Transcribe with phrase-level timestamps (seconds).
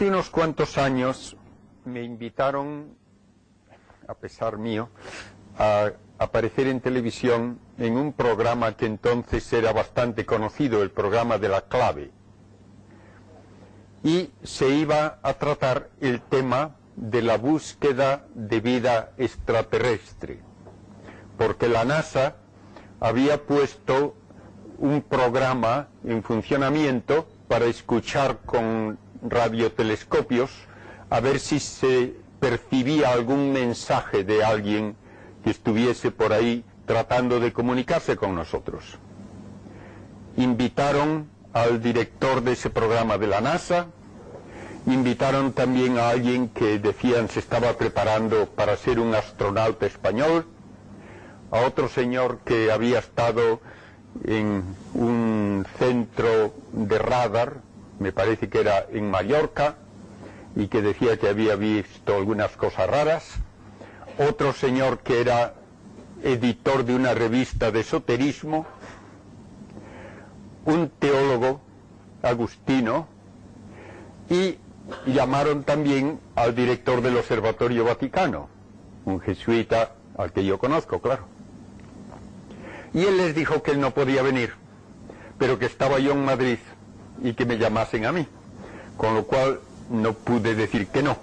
[0.00, 1.36] Hace unos cuantos años
[1.84, 2.96] me invitaron,
[4.08, 4.88] a pesar mío,
[5.58, 11.50] a aparecer en televisión en un programa que entonces era bastante conocido, el programa de
[11.50, 12.12] la clave.
[14.02, 20.40] Y se iba a tratar el tema de la búsqueda de vida extraterrestre,
[21.36, 22.36] porque la NASA
[23.00, 24.14] había puesto
[24.78, 30.50] un programa en funcionamiento para escuchar con radiotelescopios
[31.10, 34.96] a ver si se percibía algún mensaje de alguien
[35.44, 38.98] que estuviese por ahí tratando de comunicarse con nosotros.
[40.36, 43.86] Invitaron al director de ese programa de la NASA,
[44.86, 50.46] invitaron también a alguien que decían se estaba preparando para ser un astronauta español,
[51.50, 53.60] a otro señor que había estado
[54.24, 54.62] en
[54.94, 57.60] un centro de radar,
[58.00, 59.76] me parece que era en Mallorca,
[60.56, 63.36] y que decía que había visto algunas cosas raras,
[64.18, 65.54] otro señor que era
[66.24, 68.66] editor de una revista de esoterismo,
[70.64, 71.60] un teólogo
[72.22, 73.06] agustino,
[74.28, 74.58] y
[75.06, 78.48] llamaron también al director del Observatorio Vaticano,
[79.04, 81.24] un jesuita al que yo conozco, claro.
[82.94, 84.54] Y él les dijo que él no podía venir,
[85.38, 86.58] pero que estaba yo en Madrid
[87.22, 88.26] y que me llamasen a mí,
[88.96, 91.16] con lo cual no pude decir que no.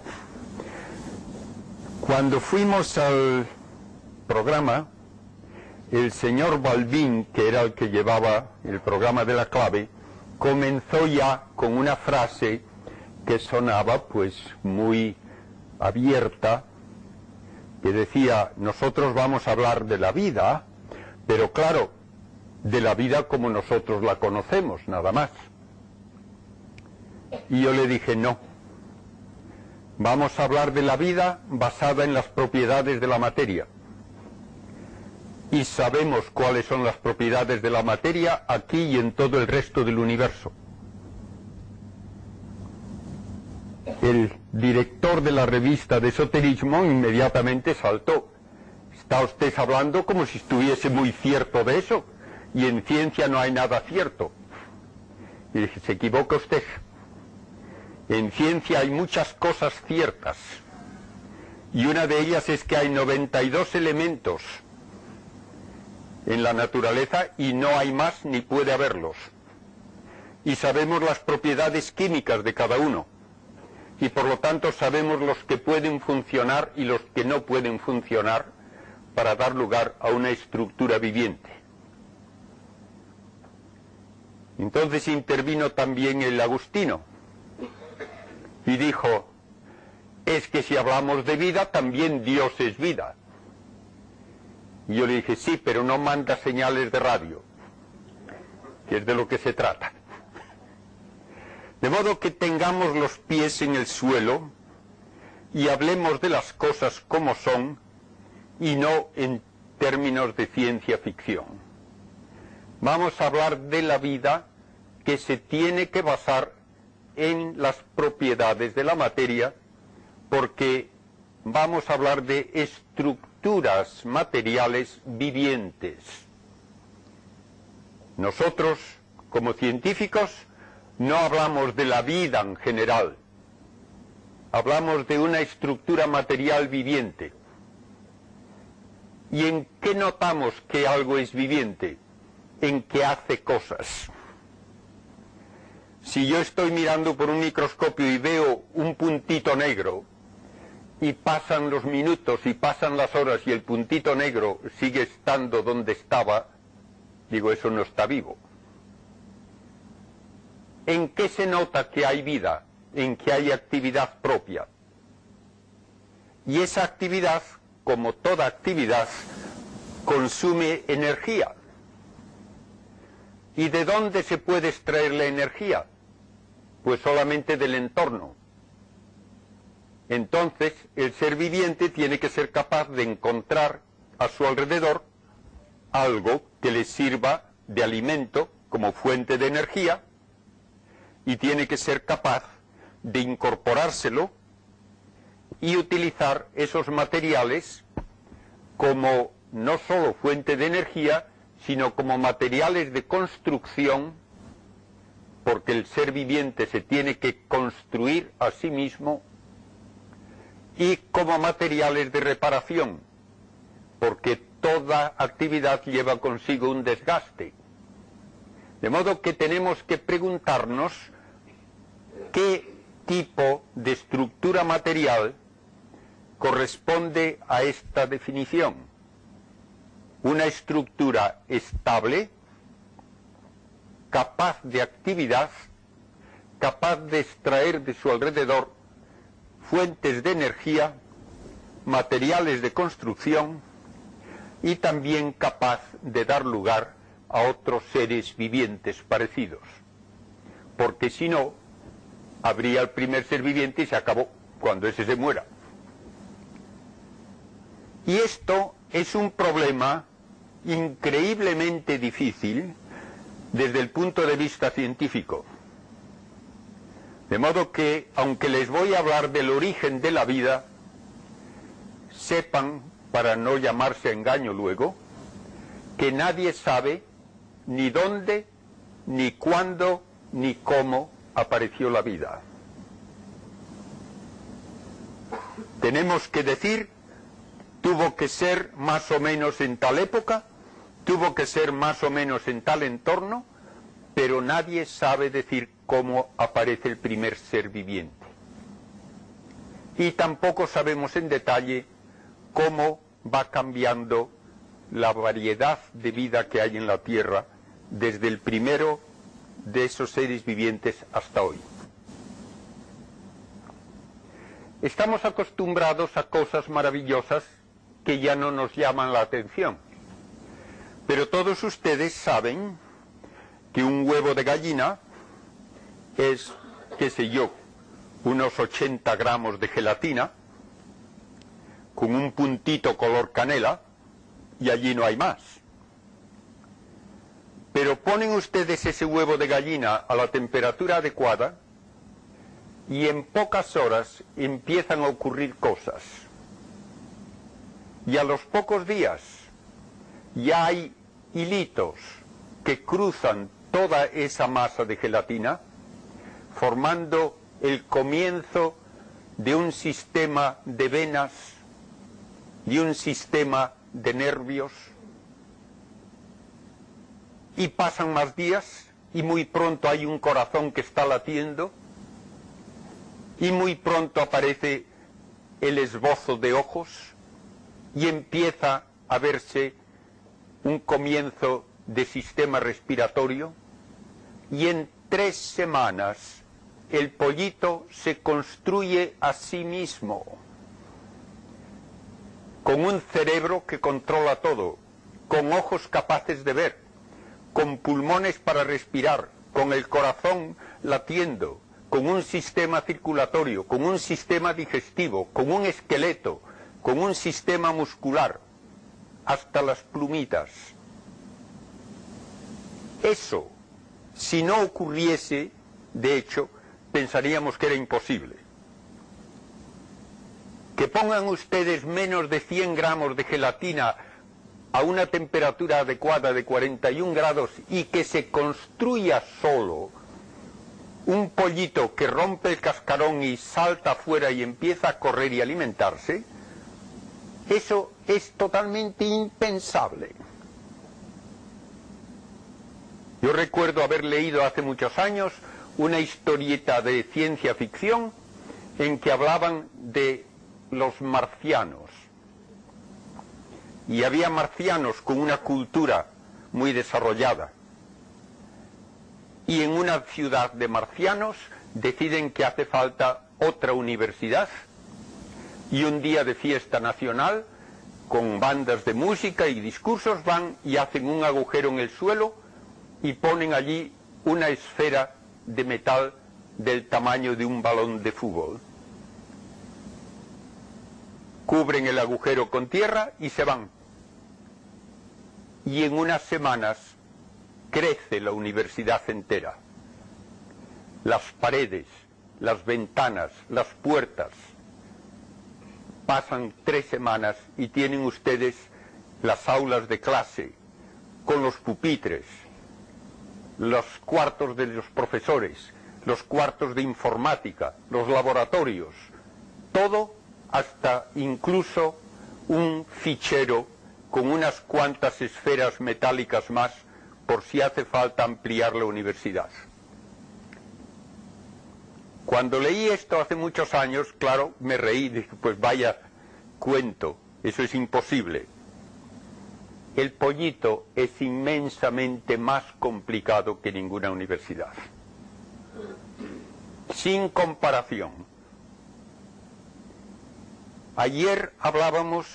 [2.01, 3.47] Cuando fuimos al
[4.27, 4.87] programa,
[5.91, 9.89] el señor Balbín, que era el que llevaba el programa de la clave,
[10.37, 12.61] comenzó ya con una frase
[13.25, 15.15] que sonaba pues muy
[15.79, 16.63] abierta,
[17.81, 20.65] que decía, nosotros vamos a hablar de la vida,
[21.25, 21.91] pero claro,
[22.63, 25.29] de la vida como nosotros la conocemos, nada más.
[27.49, 28.37] Y yo le dije, no,
[29.97, 33.67] vamos a hablar de la vida basada en las propiedades de la materia.
[35.51, 39.83] Y sabemos cuáles son las propiedades de la materia aquí y en todo el resto
[39.83, 40.51] del universo.
[44.01, 48.29] El director de la revista de esoterismo inmediatamente saltó.
[48.93, 52.03] Está usted hablando como si estuviese muy cierto de eso,
[52.53, 54.31] y en ciencia no hay nada cierto.
[55.53, 56.63] Y dije, se equivoca usted.
[58.09, 60.37] En ciencia hay muchas cosas ciertas,
[61.73, 64.41] y una de ellas es que hay 92 elementos
[66.25, 69.17] en la naturaleza y no hay más ni puede haberlos.
[70.45, 73.05] Y sabemos las propiedades químicas de cada uno.
[73.99, 78.45] Y por lo tanto sabemos los que pueden funcionar y los que no pueden funcionar
[79.15, 81.49] para dar lugar a una estructura viviente.
[84.57, 87.01] Entonces intervino también el Agustino
[88.67, 89.25] y dijo,
[90.25, 93.15] es que si hablamos de vida, también Dios es vida.
[94.89, 97.41] Y yo le dije, sí, pero no manda señales de radio,
[98.89, 99.93] que es de lo que se trata.
[101.79, 104.51] De modo que tengamos los pies en el suelo
[105.53, 107.79] y hablemos de las cosas como son
[108.59, 109.41] y no en
[109.79, 111.45] términos de ciencia ficción.
[112.81, 114.47] Vamos a hablar de la vida
[115.05, 116.56] que se tiene que basar
[117.17, 119.53] en las propiedades de la materia
[120.29, 120.89] porque
[121.43, 125.97] vamos a hablar de estructuras materiales vivientes.
[128.15, 128.79] Nosotros,
[129.29, 130.31] como científicos,
[130.97, 133.15] no hablamos de la vida en general,
[134.51, 137.33] hablamos de una estructura material viviente.
[139.31, 141.97] ¿Y en qué notamos que algo es viviente?
[142.61, 144.09] En que hace cosas.
[146.07, 150.05] Si yo estoy mirando por un microscopio y veo un puntito negro,
[151.01, 155.91] y pasan los minutos y pasan las horas y el puntito negro sigue estando donde
[155.91, 156.47] estaba,
[157.29, 158.37] digo, eso no está vivo.
[160.85, 162.63] ¿En qué se nota que hay vida?
[162.95, 164.65] En que hay actividad propia.
[166.45, 167.43] Y esa actividad,
[167.83, 169.09] como toda actividad,
[170.05, 171.53] consume energía.
[173.57, 175.85] ¿Y de dónde se puede extraer la energía?
[176.87, 178.33] Pues solamente del entorno.
[180.07, 183.81] Entonces, el ser viviente tiene que ser capaz de encontrar
[184.17, 185.03] a su alrededor
[185.91, 190.05] algo que le sirva de alimento como fuente de energía
[191.25, 192.45] y tiene que ser capaz
[193.03, 194.31] de incorporárselo
[195.59, 197.83] y utilizar esos materiales
[198.77, 201.27] como no solo fuente de energía,
[201.65, 204.13] sino como materiales de construcción
[205.47, 209.21] porque el ser viviente se tiene que construir a sí mismo,
[210.77, 212.99] y como materiales de reparación,
[213.97, 217.53] porque toda actividad lleva consigo un desgaste.
[218.81, 220.91] De modo que tenemos que preguntarnos
[222.33, 222.69] qué
[223.05, 225.33] tipo de estructura material
[226.39, 228.75] corresponde a esta definición.
[230.23, 232.31] Una estructura estable,
[234.17, 235.51] capaz de actividad,
[236.57, 238.73] capaz de extraer de su alrededor
[239.69, 240.95] fuentes de energía,
[241.85, 243.61] materiales de construcción
[244.63, 246.95] y también capaz de dar lugar
[247.29, 249.61] a otros seres vivientes parecidos.
[250.77, 251.53] Porque si no,
[252.41, 254.29] habría el primer ser viviente y se acabó
[254.59, 255.45] cuando ese se muera.
[258.07, 260.05] Y esto es un problema
[260.65, 262.73] increíblemente difícil
[263.53, 265.45] desde el punto de vista científico.
[267.29, 270.65] De modo que, aunque les voy a hablar del origen de la vida,
[272.11, 274.95] sepan, para no llamarse engaño luego,
[275.97, 277.03] que nadie sabe
[277.65, 278.45] ni dónde,
[279.05, 282.41] ni cuándo, ni cómo apareció la vida.
[285.81, 286.89] Tenemos que decir,
[287.81, 290.45] tuvo que ser más o menos en tal época,
[291.07, 293.45] tuvo que ser más o menos en tal entorno,
[294.13, 298.25] pero nadie sabe decir cómo aparece el primer ser viviente.
[299.97, 301.85] Y tampoco sabemos en detalle
[302.51, 304.29] cómo va cambiando
[304.91, 307.45] la variedad de vida que hay en la Tierra
[307.89, 308.99] desde el primero
[309.63, 311.57] de esos seres vivientes hasta hoy.
[314.81, 317.45] Estamos acostumbrados a cosas maravillosas
[318.03, 319.86] que ya no nos llaman la atención.
[321.07, 322.77] Pero todos ustedes saben
[323.73, 324.99] que un huevo de gallina
[326.17, 326.51] es,
[326.99, 327.51] qué sé yo,
[328.25, 330.31] unos 80 gramos de gelatina,
[331.95, 333.81] con un puntito color canela,
[334.59, 335.39] y allí no hay más.
[337.71, 341.55] Pero ponen ustedes ese huevo de gallina a la temperatura adecuada
[342.89, 346.01] y en pocas horas empiezan a ocurrir cosas.
[348.05, 349.21] Y a los pocos días
[350.33, 350.93] ya hay
[351.37, 351.95] hilitos
[352.63, 355.59] que cruzan toda esa masa de gelatina
[356.55, 358.75] formando el comienzo
[359.37, 361.31] de un sistema de venas,
[362.65, 364.73] y un sistema de nervios,
[367.55, 371.71] y pasan más días y muy pronto hay un corazón que está latiendo,
[373.39, 374.85] y muy pronto aparece
[375.61, 376.89] el esbozo de ojos,
[377.95, 379.73] y empieza a verse
[380.67, 383.53] un comienzo de sistema respiratorio,
[384.51, 386.43] y en tres semanas
[386.91, 390.25] el pollito se construye a sí mismo,
[392.63, 394.77] con un cerebro que controla todo,
[395.27, 396.77] con ojos capaces de ver,
[397.53, 401.59] con pulmones para respirar, con el corazón latiendo,
[401.89, 406.41] con un sistema circulatorio, con un sistema digestivo, con un esqueleto,
[406.81, 408.39] con un sistema muscular,
[409.27, 410.49] hasta las plumitas.
[413.03, 413.49] Eso,
[414.15, 415.51] si no ocurriese,
[415.93, 416.49] de hecho,
[416.93, 418.37] pensaríamos que era imposible.
[420.77, 423.97] Que pongan ustedes menos de 100 gramos de gelatina
[424.71, 429.91] a una temperatura adecuada de 41 grados y que se construya solo
[431.05, 436.23] un pollito que rompe el cascarón y salta afuera y empieza a correr y alimentarse,
[437.49, 440.11] eso es totalmente impensable.
[443.21, 445.33] Yo recuerdo haber leído hace muchos años
[445.77, 448.11] una historieta de ciencia ficción
[448.79, 450.25] en que hablaban de
[450.71, 451.89] los marcianos.
[453.87, 456.07] Y había marcianos con una cultura
[456.51, 457.51] muy desarrollada.
[459.47, 461.37] Y en una ciudad de marcianos
[461.73, 464.49] deciden que hace falta otra universidad
[465.71, 467.45] y un día de fiesta nacional
[468.07, 472.33] con bandas de música y discursos van y hacen un agujero en el suelo
[473.03, 473.91] y ponen allí
[474.25, 476.13] una esfera de metal
[476.57, 478.59] del tamaño de un balón de fútbol.
[481.45, 483.69] Cubren el agujero con tierra y se van.
[485.65, 486.77] Y en unas semanas
[487.71, 489.55] crece la universidad entera.
[491.03, 491.85] Las paredes,
[492.39, 494.31] las ventanas, las puertas.
[496.07, 498.55] Pasan tres semanas y tienen ustedes
[499.21, 500.53] las aulas de clase
[501.25, 502.23] con los pupitres,
[503.59, 505.73] los cuartos de los profesores,
[506.05, 508.95] los cuartos de informática, los laboratorios,
[509.73, 510.13] todo
[510.49, 511.97] hasta incluso
[512.47, 513.67] un fichero
[514.09, 516.71] con unas cuantas esferas metálicas más
[517.25, 519.49] por si hace falta ampliar la universidad.
[522.27, 525.97] Cuando leí esto hace muchos años, claro, me reí, dije, pues vaya
[526.59, 528.47] cuento, eso es imposible.
[529.95, 534.73] El pollito es inmensamente más complicado que ninguna universidad.
[536.93, 538.11] Sin comparación.
[540.97, 542.27] Ayer hablábamos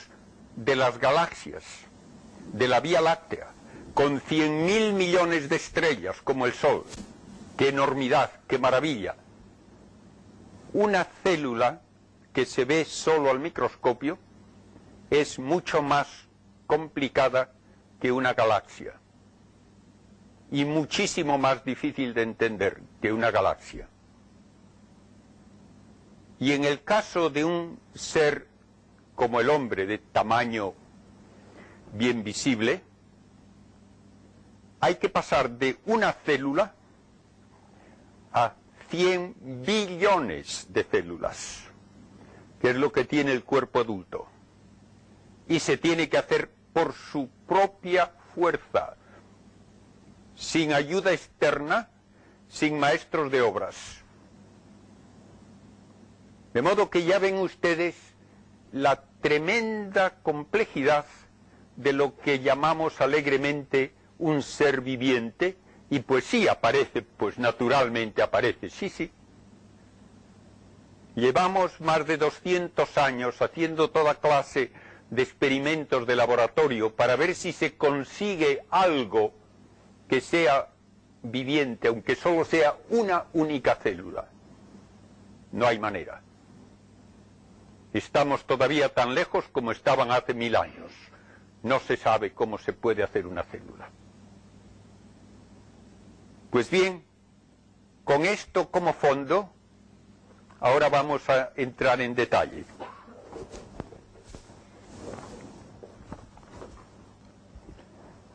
[0.57, 1.65] de las galaxias,
[2.55, 3.49] de la Vía Láctea,
[3.93, 6.87] con cien mil millones de estrellas como el Sol.
[7.59, 9.17] ¡Qué enormidad, qué maravilla!
[10.73, 11.83] Una célula
[12.33, 14.19] que se ve solo al microscopio
[15.11, 16.09] es mucho más
[16.67, 17.52] complicada
[18.00, 18.95] que una galaxia
[20.50, 23.88] y muchísimo más difícil de entender que una galaxia.
[26.38, 28.49] Y en el caso de un ser
[29.14, 30.75] como el hombre de tamaño
[31.95, 32.83] bien visible,
[34.81, 36.75] hay que pasar de una célula
[38.93, 41.63] 100 billones de células,
[42.61, 44.27] que es lo que tiene el cuerpo adulto.
[45.49, 48.99] Y se tiene que hacer por su propia fuerza,
[50.37, 51.89] sin ayuda externa,
[52.49, 54.03] sin maestros de obras.
[56.53, 57.97] De modo que ya ven ustedes
[58.73, 61.07] la tremenda complejidad
[61.77, 65.57] de lo que llamamos alegremente un ser viviente,
[65.93, 69.13] y pues sí aparece, pues naturalmente aparece, sí, sí.
[71.15, 74.73] Llevamos más de 200 años haciendo toda clase
[75.11, 79.35] de experimentos de laboratorio para ver si se consigue algo
[80.09, 80.71] que sea
[81.23, 84.31] viviente, aunque solo sea una única célula.
[85.51, 86.23] No hay manera.
[87.93, 90.91] Estamos todavía tan lejos como estaban hace mil años.
[91.63, 93.91] No se sabe cómo se puede hacer una célula.
[96.52, 97.02] Pues bien,
[98.04, 99.50] con esto como fondo,
[100.61, 102.66] ahora vamos a entrar en detalle.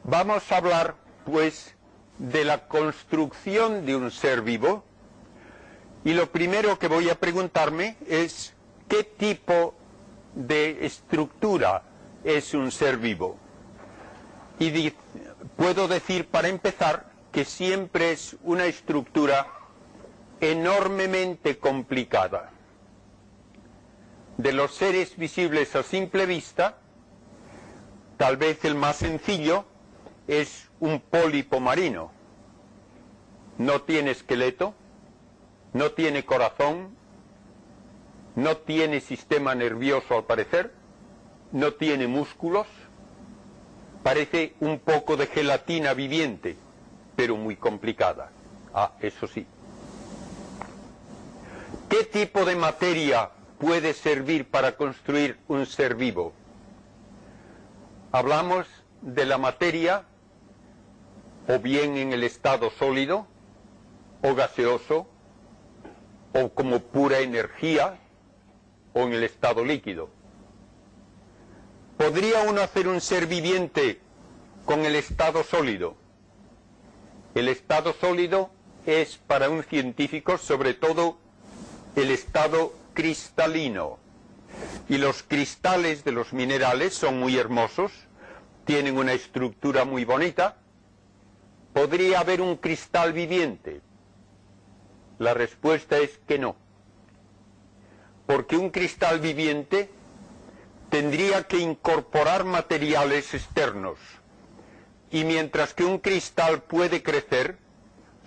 [0.03, 0.95] Vamos a hablar,
[1.27, 1.75] pues,
[2.17, 4.83] de la construcción de un ser vivo
[6.03, 8.55] y lo primero que voy a preguntarme es
[8.89, 9.75] qué tipo
[10.33, 11.83] de estructura
[12.23, 13.37] es un ser vivo.
[14.57, 14.89] Y
[15.55, 19.47] puedo decir para empezar que siempre es una estructura
[20.39, 22.51] enormemente complicada.
[24.37, 26.77] De los seres visibles a simple vista,
[28.17, 29.65] tal vez el más sencillo
[30.27, 32.11] es un pólipo marino.
[33.57, 34.75] No tiene esqueleto,
[35.73, 36.95] no tiene corazón,
[38.35, 40.71] no tiene sistema nervioso al parecer,
[41.51, 42.67] no tiene músculos,
[44.03, 46.57] parece un poco de gelatina viviente
[47.17, 48.29] pero muy complicada.
[48.73, 49.45] Ah, eso sí.
[51.89, 56.31] ¿Qué tipo de materia puede servir para construir un ser vivo?
[58.11, 58.67] Hablamos
[59.01, 60.03] de la materia
[61.47, 63.25] o bien en el estado sólido
[64.21, 65.07] o gaseoso
[66.33, 67.97] o como pura energía
[68.93, 70.09] o en el estado líquido.
[71.97, 73.99] ¿Podría uno hacer un ser viviente
[74.65, 75.95] con el estado sólido?
[77.37, 78.49] El estado sólido
[78.87, 81.19] es para un científico sobre todo
[81.95, 83.99] el estado cristalino.
[84.89, 87.91] Y los cristales de los minerales son muy hermosos,
[88.65, 90.57] tienen una estructura muy bonita.
[91.73, 93.81] ¿Podría haber un cristal viviente?
[95.19, 96.55] La respuesta es que no.
[98.25, 99.91] Porque un cristal viviente
[100.89, 103.99] tendría que incorporar materiales externos
[105.11, 107.57] y mientras que un cristal puede crecer,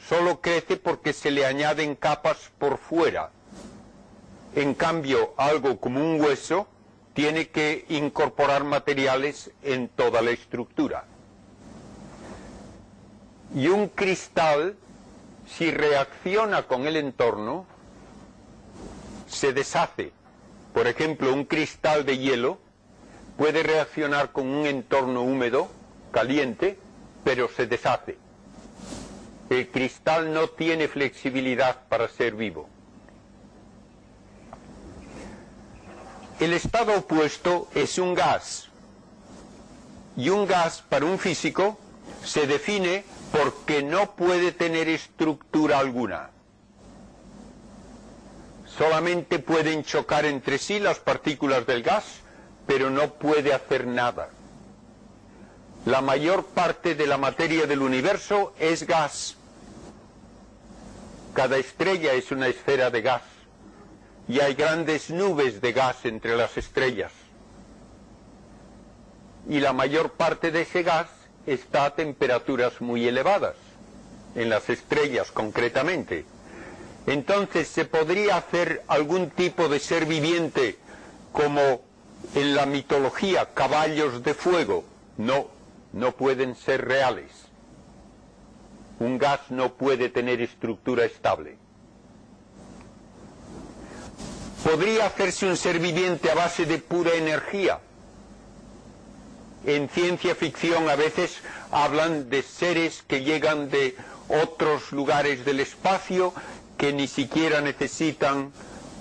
[0.08, 3.30] solo crece porque se le añaden capas por fuera.
[4.54, 6.66] En cambio, algo como un hueso
[7.12, 11.04] tiene que incorporar materiales en toda la estructura.
[13.54, 14.76] Y un cristal,
[15.46, 17.66] si reacciona con el entorno,
[19.28, 20.12] se deshace.
[20.72, 22.58] Por ejemplo, un cristal de hielo
[23.36, 25.68] puede reaccionar con un entorno húmedo
[26.10, 26.78] caliente,
[27.24, 28.18] pero se deshace.
[29.48, 32.68] El cristal no tiene flexibilidad para ser vivo.
[36.38, 38.68] El estado opuesto es un gas.
[40.16, 41.78] Y un gas para un físico
[42.24, 46.30] se define porque no puede tener estructura alguna.
[48.78, 52.04] Solamente pueden chocar entre sí las partículas del gas,
[52.66, 54.30] pero no puede hacer nada.
[55.86, 59.36] La mayor parte de la materia del universo es gas.
[61.32, 63.22] Cada estrella es una esfera de gas
[64.28, 67.12] y hay grandes nubes de gas entre las estrellas.
[69.48, 71.08] Y la mayor parte de ese gas
[71.46, 73.56] está a temperaturas muy elevadas,
[74.34, 76.26] en las estrellas concretamente.
[77.06, 80.78] Entonces, ¿se podría hacer algún tipo de ser viviente
[81.32, 81.80] como
[82.34, 84.84] en la mitología caballos de fuego?
[85.16, 85.48] No,
[85.92, 87.30] no pueden ser reales.
[88.98, 91.56] Un gas no puede tener estructura estable.
[94.64, 97.80] ¿Podría hacerse un ser viviente a base de pura energía?
[99.64, 101.38] En ciencia ficción a veces
[101.70, 103.96] hablan de seres que llegan de
[104.28, 106.32] otros lugares del espacio
[106.76, 108.52] que ni siquiera necesitan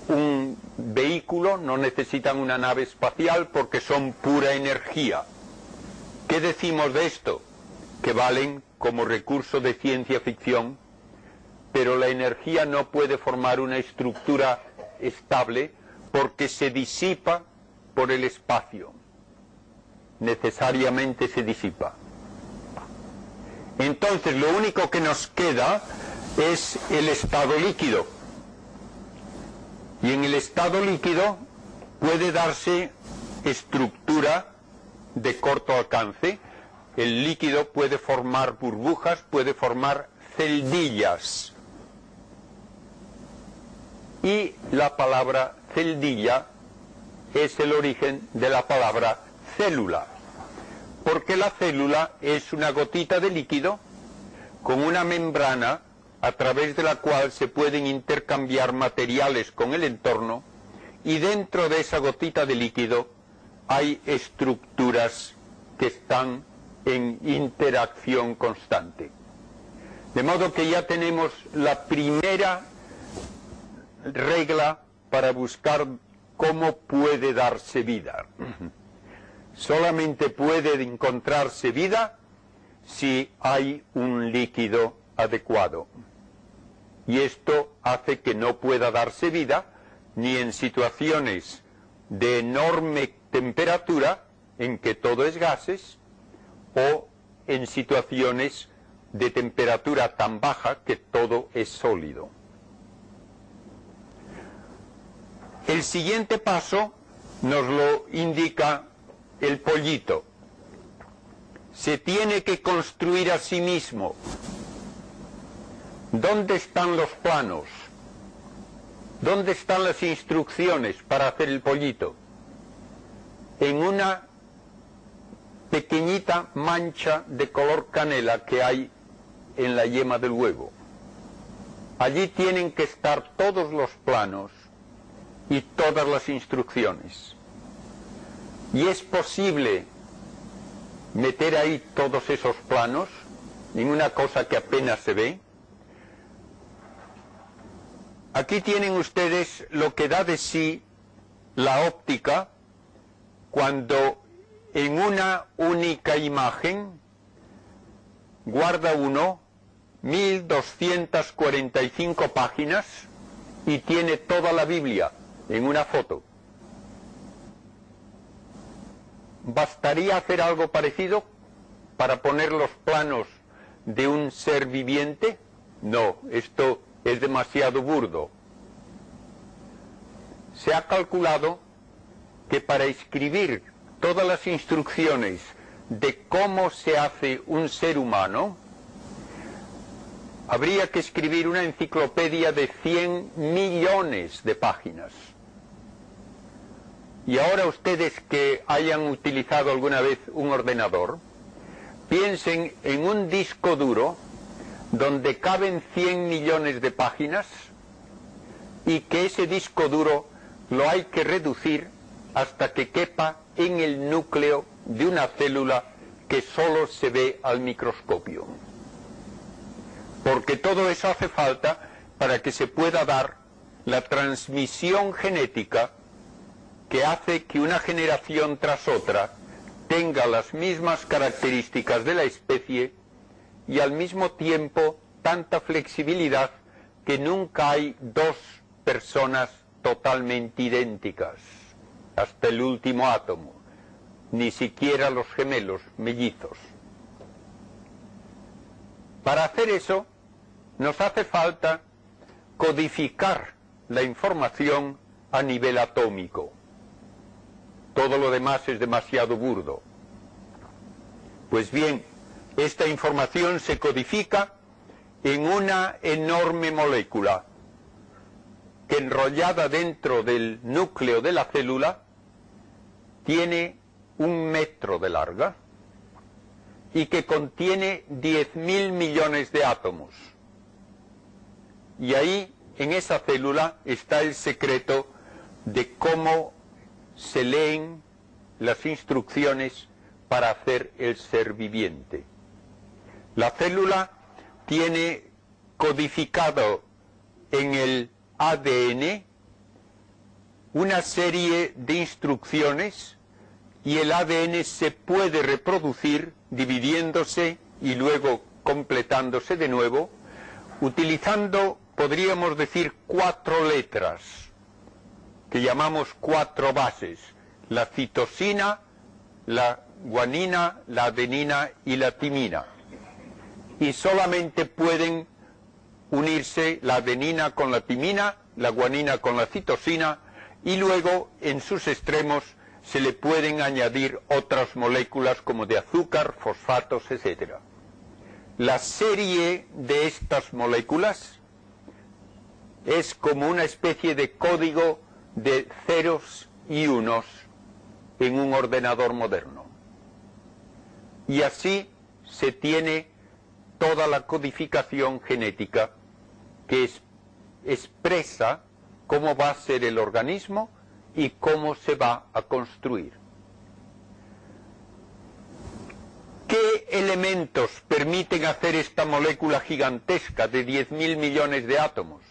[0.10, 5.24] un vehículo, no necesitan una nave espacial porque son pura energía.
[6.30, 7.42] ¿Qué decimos de esto?
[8.04, 10.78] Que valen como recurso de ciencia ficción,
[11.74, 14.62] pero la energía no puede formar una estructura
[15.00, 15.72] estable
[16.12, 17.42] porque se disipa
[17.96, 18.94] por el espacio.
[20.20, 21.96] Necesariamente se disipa.
[23.80, 25.82] Entonces lo único que nos queda
[26.38, 28.06] es el estado líquido.
[30.04, 31.38] Y en el estado líquido
[32.00, 32.92] puede darse
[33.46, 34.59] estructura
[35.16, 36.40] de corto alcance.
[36.98, 41.54] El líquido puede formar burbujas, puede formar celdillas.
[44.24, 46.48] Y la palabra celdilla
[47.34, 49.20] es el origen de la palabra
[49.56, 50.08] célula.
[51.04, 53.80] Porque la célula es una gotita de líquido
[54.64, 55.82] con una membrana
[56.22, 60.44] a través de la cual se pueden intercambiar materiales con el entorno
[61.04, 63.08] y dentro de esa gotita de líquido
[63.70, 65.36] hay estructuras
[65.78, 66.44] que están
[66.86, 69.12] en interacción constante.
[70.14, 72.66] De modo que ya tenemos la primera
[74.04, 75.88] regla para buscar
[76.36, 78.26] cómo puede darse vida.
[79.54, 82.18] Solamente puede encontrarse vida
[82.86, 85.88] si hay un líquido adecuado
[87.10, 89.66] y esto hace que no pueda darse vida
[90.16, 91.64] ni en situaciones
[92.10, 94.26] de enorme temperatura
[94.58, 95.98] en que todo es gases
[96.76, 97.08] o
[97.48, 98.70] en situaciones
[99.14, 102.30] de temperatura tan baja que todo es sólido.
[105.68, 106.94] El siguiente paso
[107.42, 108.84] nos lo indica
[109.42, 110.24] el pollito.
[111.74, 114.16] Se tiene que construir a sí mismo
[116.12, 117.66] ¿Dónde están los planos?
[119.22, 122.16] ¿Dónde están las instrucciones para hacer el pollito?
[123.60, 124.28] En una
[125.70, 128.90] pequeñita mancha de color canela que hay
[129.58, 130.72] en la yema del huevo.
[132.00, 134.52] Allí tienen que estar todos los planos
[135.50, 137.36] y todas las instrucciones.
[138.74, 139.86] Y es posible
[141.14, 143.10] meter ahí todos esos planos
[143.76, 145.40] en una cosa que apenas se ve
[148.34, 150.84] Aquí tienen ustedes lo que da de sí
[151.56, 152.48] la óptica
[153.52, 154.18] cuando
[154.74, 157.00] en una única imagen
[158.46, 159.40] guarda uno
[160.02, 162.86] 1245 páginas
[163.66, 165.12] y tiene toda la Biblia
[165.50, 166.22] en una foto.
[169.44, 171.24] ¿Bastaría hacer algo parecido
[171.98, 173.28] para poner los planos
[173.86, 175.40] de un ser viviente?
[175.82, 178.30] No, esto es demasiado burdo.
[180.54, 181.60] Se ha calculado
[182.50, 183.64] que para escribir
[184.00, 185.42] todas las instrucciones
[185.90, 188.58] de cómo se hace un ser humano,
[190.48, 195.12] habría que escribir una enciclopedia de 100 millones de páginas.
[197.28, 201.20] Y ahora ustedes que hayan utilizado alguna vez un ordenador,
[202.10, 204.18] piensen en un disco duro
[204.92, 207.46] donde caben 100 millones de páginas
[208.88, 210.26] y que ese disco duro
[210.72, 211.88] lo hay que reducir
[212.34, 215.84] hasta que quepa en el núcleo de una célula
[216.28, 218.46] que solo se ve al microscopio.
[220.24, 221.80] Porque todo eso hace falta
[222.18, 223.38] para que se pueda dar
[223.86, 225.92] la transmisión genética
[226.90, 229.32] que hace que una generación tras otra
[229.88, 232.94] tenga las mismas características de la especie
[233.68, 236.52] y al mismo tiempo tanta flexibilidad
[237.06, 238.36] que nunca hay dos
[238.84, 239.50] personas
[239.82, 241.36] totalmente idénticas,
[242.20, 243.54] hasta el último átomo,
[244.32, 246.58] ni siquiera los gemelos mellizos.
[249.24, 250.06] Para hacer eso,
[250.78, 251.82] nos hace falta
[252.58, 253.54] codificar
[253.88, 254.98] la información
[255.32, 256.52] a nivel atómico.
[257.94, 259.82] Todo lo demás es demasiado burdo.
[261.50, 262.04] Pues bien,
[262.58, 264.56] esta información se codifica
[265.24, 267.46] en una enorme molécula
[268.90, 272.04] que enrollada dentro del núcleo de la célula
[273.30, 273.76] tiene
[274.18, 275.56] un metro de larga
[276.96, 280.16] y que contiene 10.000 millones de átomos.
[282.00, 285.06] Y ahí, en esa célula, está el secreto
[285.66, 286.54] de cómo
[287.16, 288.02] se leen
[288.58, 289.88] las instrucciones
[290.28, 292.24] para hacer el ser viviente.
[293.36, 294.10] La célula
[294.66, 295.26] tiene
[295.78, 296.82] codificado
[297.52, 299.24] en el ADN
[300.74, 303.19] una serie de instrucciones
[303.84, 310.10] y el ADN se puede reproducir dividiéndose y luego completándose de nuevo,
[310.82, 314.22] utilizando, podríamos decir, cuatro letras,
[315.50, 317.20] que llamamos cuatro bases,
[317.70, 318.82] la citosina,
[319.46, 322.66] la guanina, la adenina y la timina.
[323.80, 325.26] Y solamente pueden
[326.12, 330.20] unirse la adenina con la timina, la guanina con la citosina,
[330.66, 332.44] y luego en sus extremos
[332.92, 337.54] se le pueden añadir otras moléculas como de azúcar, fosfatos, etc.
[338.58, 341.40] La serie de estas moléculas
[342.88, 345.00] es como una especie de código
[345.36, 347.26] de ceros y unos
[348.20, 349.66] en un ordenador moderno.
[351.28, 351.88] Y así
[352.26, 353.08] se tiene
[353.78, 355.92] toda la codificación genética
[356.68, 356.90] que
[357.66, 358.64] expresa
[359.06, 360.72] cómo va a ser el organismo
[361.16, 363.14] y cómo se va a construir.
[366.48, 372.22] ¿Qué elementos permiten hacer esta molécula gigantesca de 10.000 millones de átomos?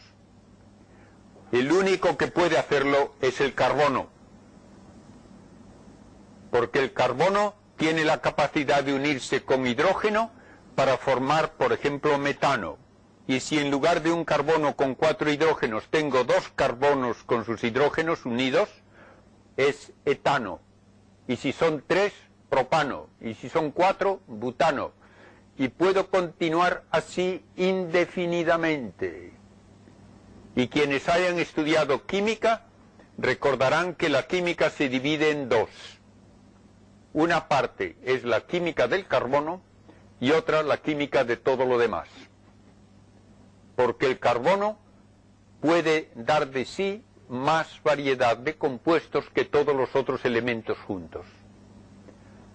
[1.53, 4.09] El único que puede hacerlo es el carbono,
[6.51, 10.33] porque el carbono tiene la capacidad de unirse con hidrógeno
[10.75, 12.77] para formar, por ejemplo, metano.
[13.29, 17.62] Y si en lugar de un carbono con cuatro hidrógenos tengo dos carbonos con sus
[17.62, 18.71] hidrógenos unidos,
[19.59, 20.61] es etano.
[21.27, 22.14] Y si son tres,
[22.49, 23.11] propano.
[23.21, 24.93] Y si son cuatro, butano.
[25.59, 29.35] Y puedo continuar así indefinidamente.
[30.57, 32.64] Y quienes hayan estudiado química
[33.19, 35.69] recordarán que la química se divide en dos.
[37.12, 39.61] Una parte es la química del carbono
[40.19, 42.09] y otra la química de todo lo demás
[43.79, 44.77] porque el carbono
[45.61, 51.25] puede dar de sí más variedad de compuestos que todos los otros elementos juntos.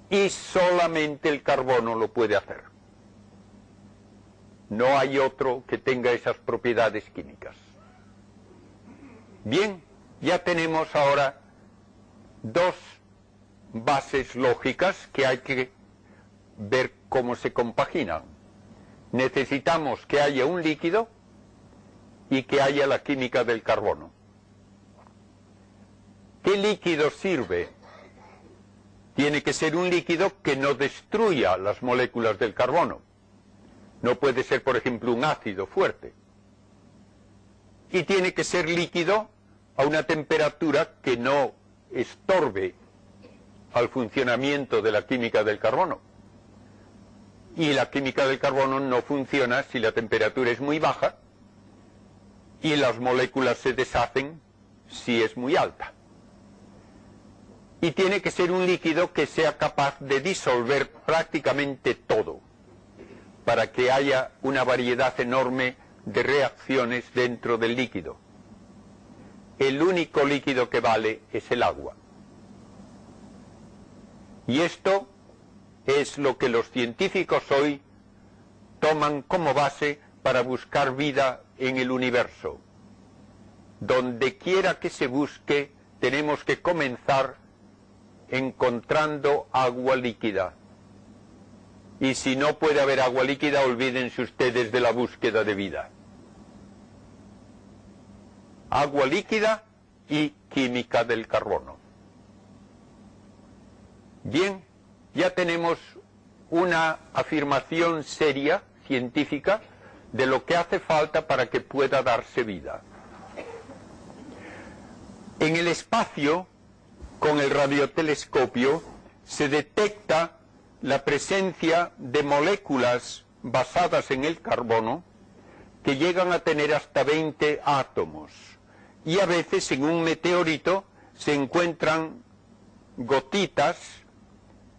[0.10, 2.64] Y solamente el carbono lo puede hacer.
[4.70, 7.56] No hay otro que tenga esas propiedades químicas.
[9.46, 9.82] Bien,
[10.20, 11.40] ya tenemos ahora
[12.42, 12.76] dos
[13.72, 15.72] bases lógicas que hay que
[16.58, 18.33] ver cómo se compaginan
[19.14, 21.08] necesitamos que haya un líquido
[22.32, 24.12] y que haya la química del carbono.
[26.44, 27.70] ¿Qué líquido sirve?
[29.16, 33.02] Tiene que ser un líquido que no destruya las moléculas del carbono.
[34.02, 36.14] No puede ser, por ejemplo, un ácido fuerte.
[37.92, 39.30] Y tiene que ser líquido
[39.78, 41.54] a una temperatura que no
[41.92, 42.74] estorbe
[43.74, 46.13] al funcionamiento de la química del carbono
[47.56, 51.16] y la química del carbono no funciona si la temperatura es muy baja
[52.62, 54.42] y las moléculas se deshacen
[54.88, 55.94] si es muy alta.
[57.82, 62.40] Y tiene que ser un líquido que sea capaz de disolver prácticamente todo,
[63.44, 68.18] para que haya una variedad enorme de reacciones dentro del líquido.
[69.60, 71.96] El único líquido que vale es el agua.
[74.48, 75.08] Y esto
[75.86, 77.82] es lo que los científicos hoy
[78.80, 82.60] toman como base para buscar vida en el universo.
[83.80, 87.36] Donde quiera que se busque, tenemos que comenzar
[88.30, 90.56] encontrando agua líquida.
[92.00, 95.90] Y si no puede haber agua líquida, olvídense ustedes de la búsqueda de vida.
[98.70, 99.64] Agua líquida
[100.10, 101.78] y química del carbono.
[104.24, 104.64] Bien,
[105.14, 105.78] ya tenemos
[106.50, 109.62] una afirmación seria, científica
[110.12, 112.82] de lo que hace falta para que pueda darse vida.
[115.40, 116.48] En el espacio,
[117.20, 118.84] con el radiotelescopio,
[119.26, 120.38] se detecta
[120.82, 125.04] la presencia de moléculas basadas en el carbono
[125.84, 128.32] que llegan a tener hasta 20 átomos.
[129.06, 132.24] Y a veces en un meteorito se encuentran
[132.98, 134.03] gotitas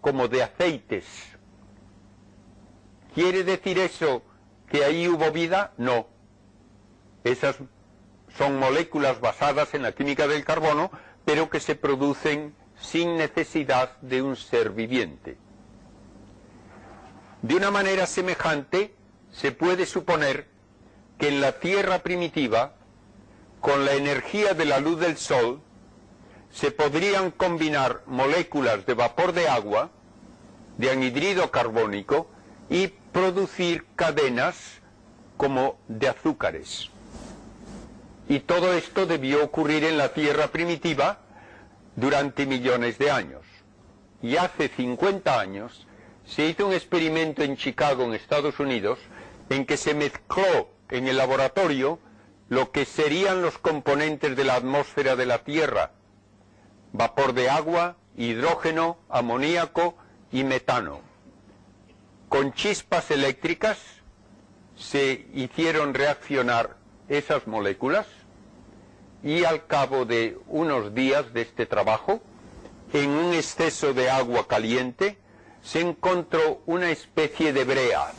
[0.04, 1.06] como de aceites.
[3.14, 4.22] ¿Quiere decir eso
[4.68, 5.72] que ahí hubo vida?
[5.78, 6.08] No.
[7.24, 7.56] Esas
[8.36, 10.90] son moléculas basadas en la química del carbono,
[11.24, 15.38] pero que se producen sin necesidad de un ser viviente.
[17.40, 18.94] De una manera semejante,
[19.30, 20.48] se puede suponer
[21.16, 22.74] que en la Tierra primitiva,
[23.58, 25.62] con la energía de la luz del Sol,
[26.54, 29.90] se podrían combinar moléculas de vapor de agua,
[30.78, 32.28] de anhidrido carbónico,
[32.70, 34.80] y producir cadenas
[35.36, 36.90] como de azúcares.
[38.28, 41.18] Y todo esto debió ocurrir en la Tierra primitiva
[41.96, 43.42] durante millones de años.
[44.22, 45.86] Y hace 50 años
[46.24, 49.00] se hizo un experimento en Chicago, en Estados Unidos,
[49.50, 51.98] en que se mezcló en el laboratorio
[52.48, 55.90] lo que serían los componentes de la atmósfera de la Tierra,
[56.94, 59.96] vapor de agua, hidrógeno, amoníaco
[60.30, 61.00] y metano.
[62.28, 63.78] Con chispas eléctricas
[64.76, 66.76] se hicieron reaccionar
[67.08, 68.06] esas moléculas
[69.24, 72.20] y al cabo de unos días de este trabajo,
[72.92, 75.18] en un exceso de agua caliente,
[75.64, 78.12] se encontró una especie de brea,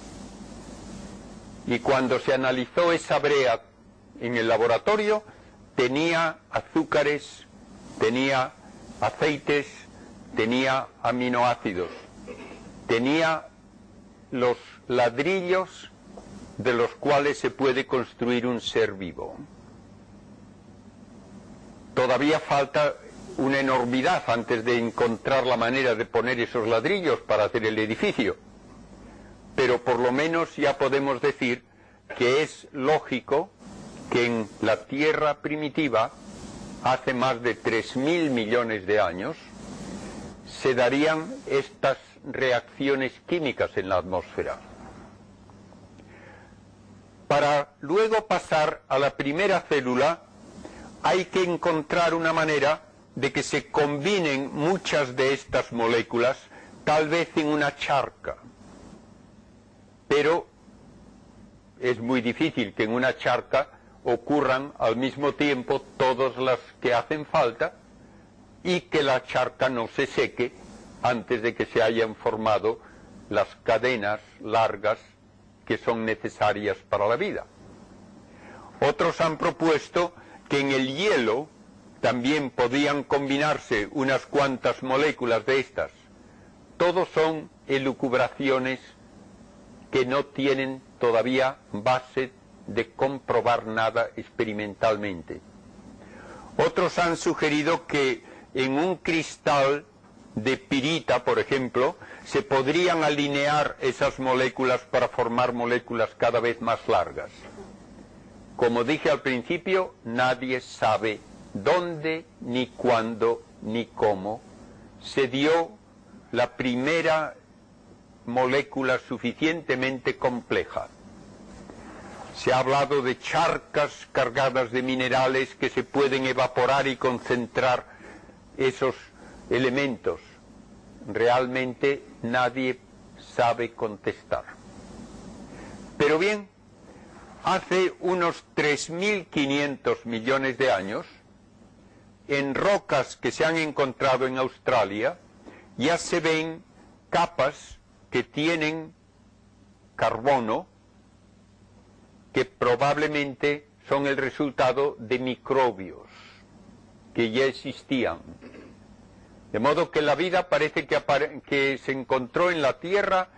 [1.67, 3.61] y cuando se analizó esa brea
[4.19, 5.23] en el laboratorio,
[5.75, 7.45] tenía azúcares,
[7.99, 8.53] tenía
[9.05, 9.67] aceites,
[10.35, 11.89] tenía aminoácidos,
[12.87, 13.47] tenía
[14.31, 15.91] los ladrillos
[16.57, 19.35] de los cuales se puede construir un ser vivo.
[21.93, 22.95] Todavía falta
[23.37, 28.37] una enormidad antes de encontrar la manera de poner esos ladrillos para hacer el edificio
[29.55, 31.63] pero por lo menos ya podemos decir
[32.17, 33.49] que es lógico
[34.11, 36.11] que en la Tierra primitiva,
[36.85, 39.35] hace más de 3.000 millones de años,
[40.47, 44.57] se darían estas reacciones químicas en la atmósfera.
[47.27, 50.21] Para luego pasar a la primera célula,
[51.03, 52.83] hay que encontrar una manera
[53.15, 56.37] de que se combinen muchas de estas moléculas,
[56.85, 58.37] tal vez en una charca
[60.07, 60.47] pero
[61.79, 63.67] es muy difícil que en una charca
[64.05, 67.73] ocurran al mismo tiempo todas las que hacen falta
[68.63, 70.53] y que la charca no se seque
[71.01, 72.79] antes de que se hayan formado
[73.29, 74.99] las cadenas largas
[75.65, 77.45] que son necesarias para la vida.
[78.79, 80.13] Otros han propuesto
[80.49, 81.47] que en el hielo
[82.01, 85.91] también podían combinarse unas cuantas moléculas de estas.
[86.77, 88.79] Todos son elucubraciones
[89.91, 92.31] que no tienen todavía base
[92.67, 95.41] de comprobar nada experimentalmente.
[96.57, 98.23] Otros han sugerido que
[98.53, 99.85] en un cristal
[100.35, 106.79] de pirita, por ejemplo, se podrían alinear esas moléculas para formar moléculas cada vez más
[106.87, 107.31] largas.
[108.55, 111.19] Como dije al principio, nadie sabe
[111.53, 114.41] dónde, ni cuándo, ni cómo
[115.01, 115.71] se dio
[116.31, 117.35] la primera
[118.25, 120.87] molécula suficientemente compleja.
[122.35, 127.85] Se ha hablado de charcas cargadas de minerales que se pueden evaporar y concentrar
[128.57, 128.95] esos
[129.49, 130.19] elementos.
[131.07, 132.79] Realmente nadie
[133.35, 134.43] sabe contestar.
[135.97, 136.49] Pero bien,
[137.43, 141.05] hace unos 3.500 millones de años,
[142.27, 145.19] en rocas que se han encontrado en Australia,
[145.77, 146.63] ya se ven
[147.09, 147.77] capas
[148.09, 148.93] que tienen
[149.95, 150.67] carbono
[152.35, 156.05] que probablemente son el resultado de microbios
[157.13, 158.19] que ya existían.
[159.53, 161.01] De modo que la vida parece que,
[161.47, 163.29] que se encontró en la Tierra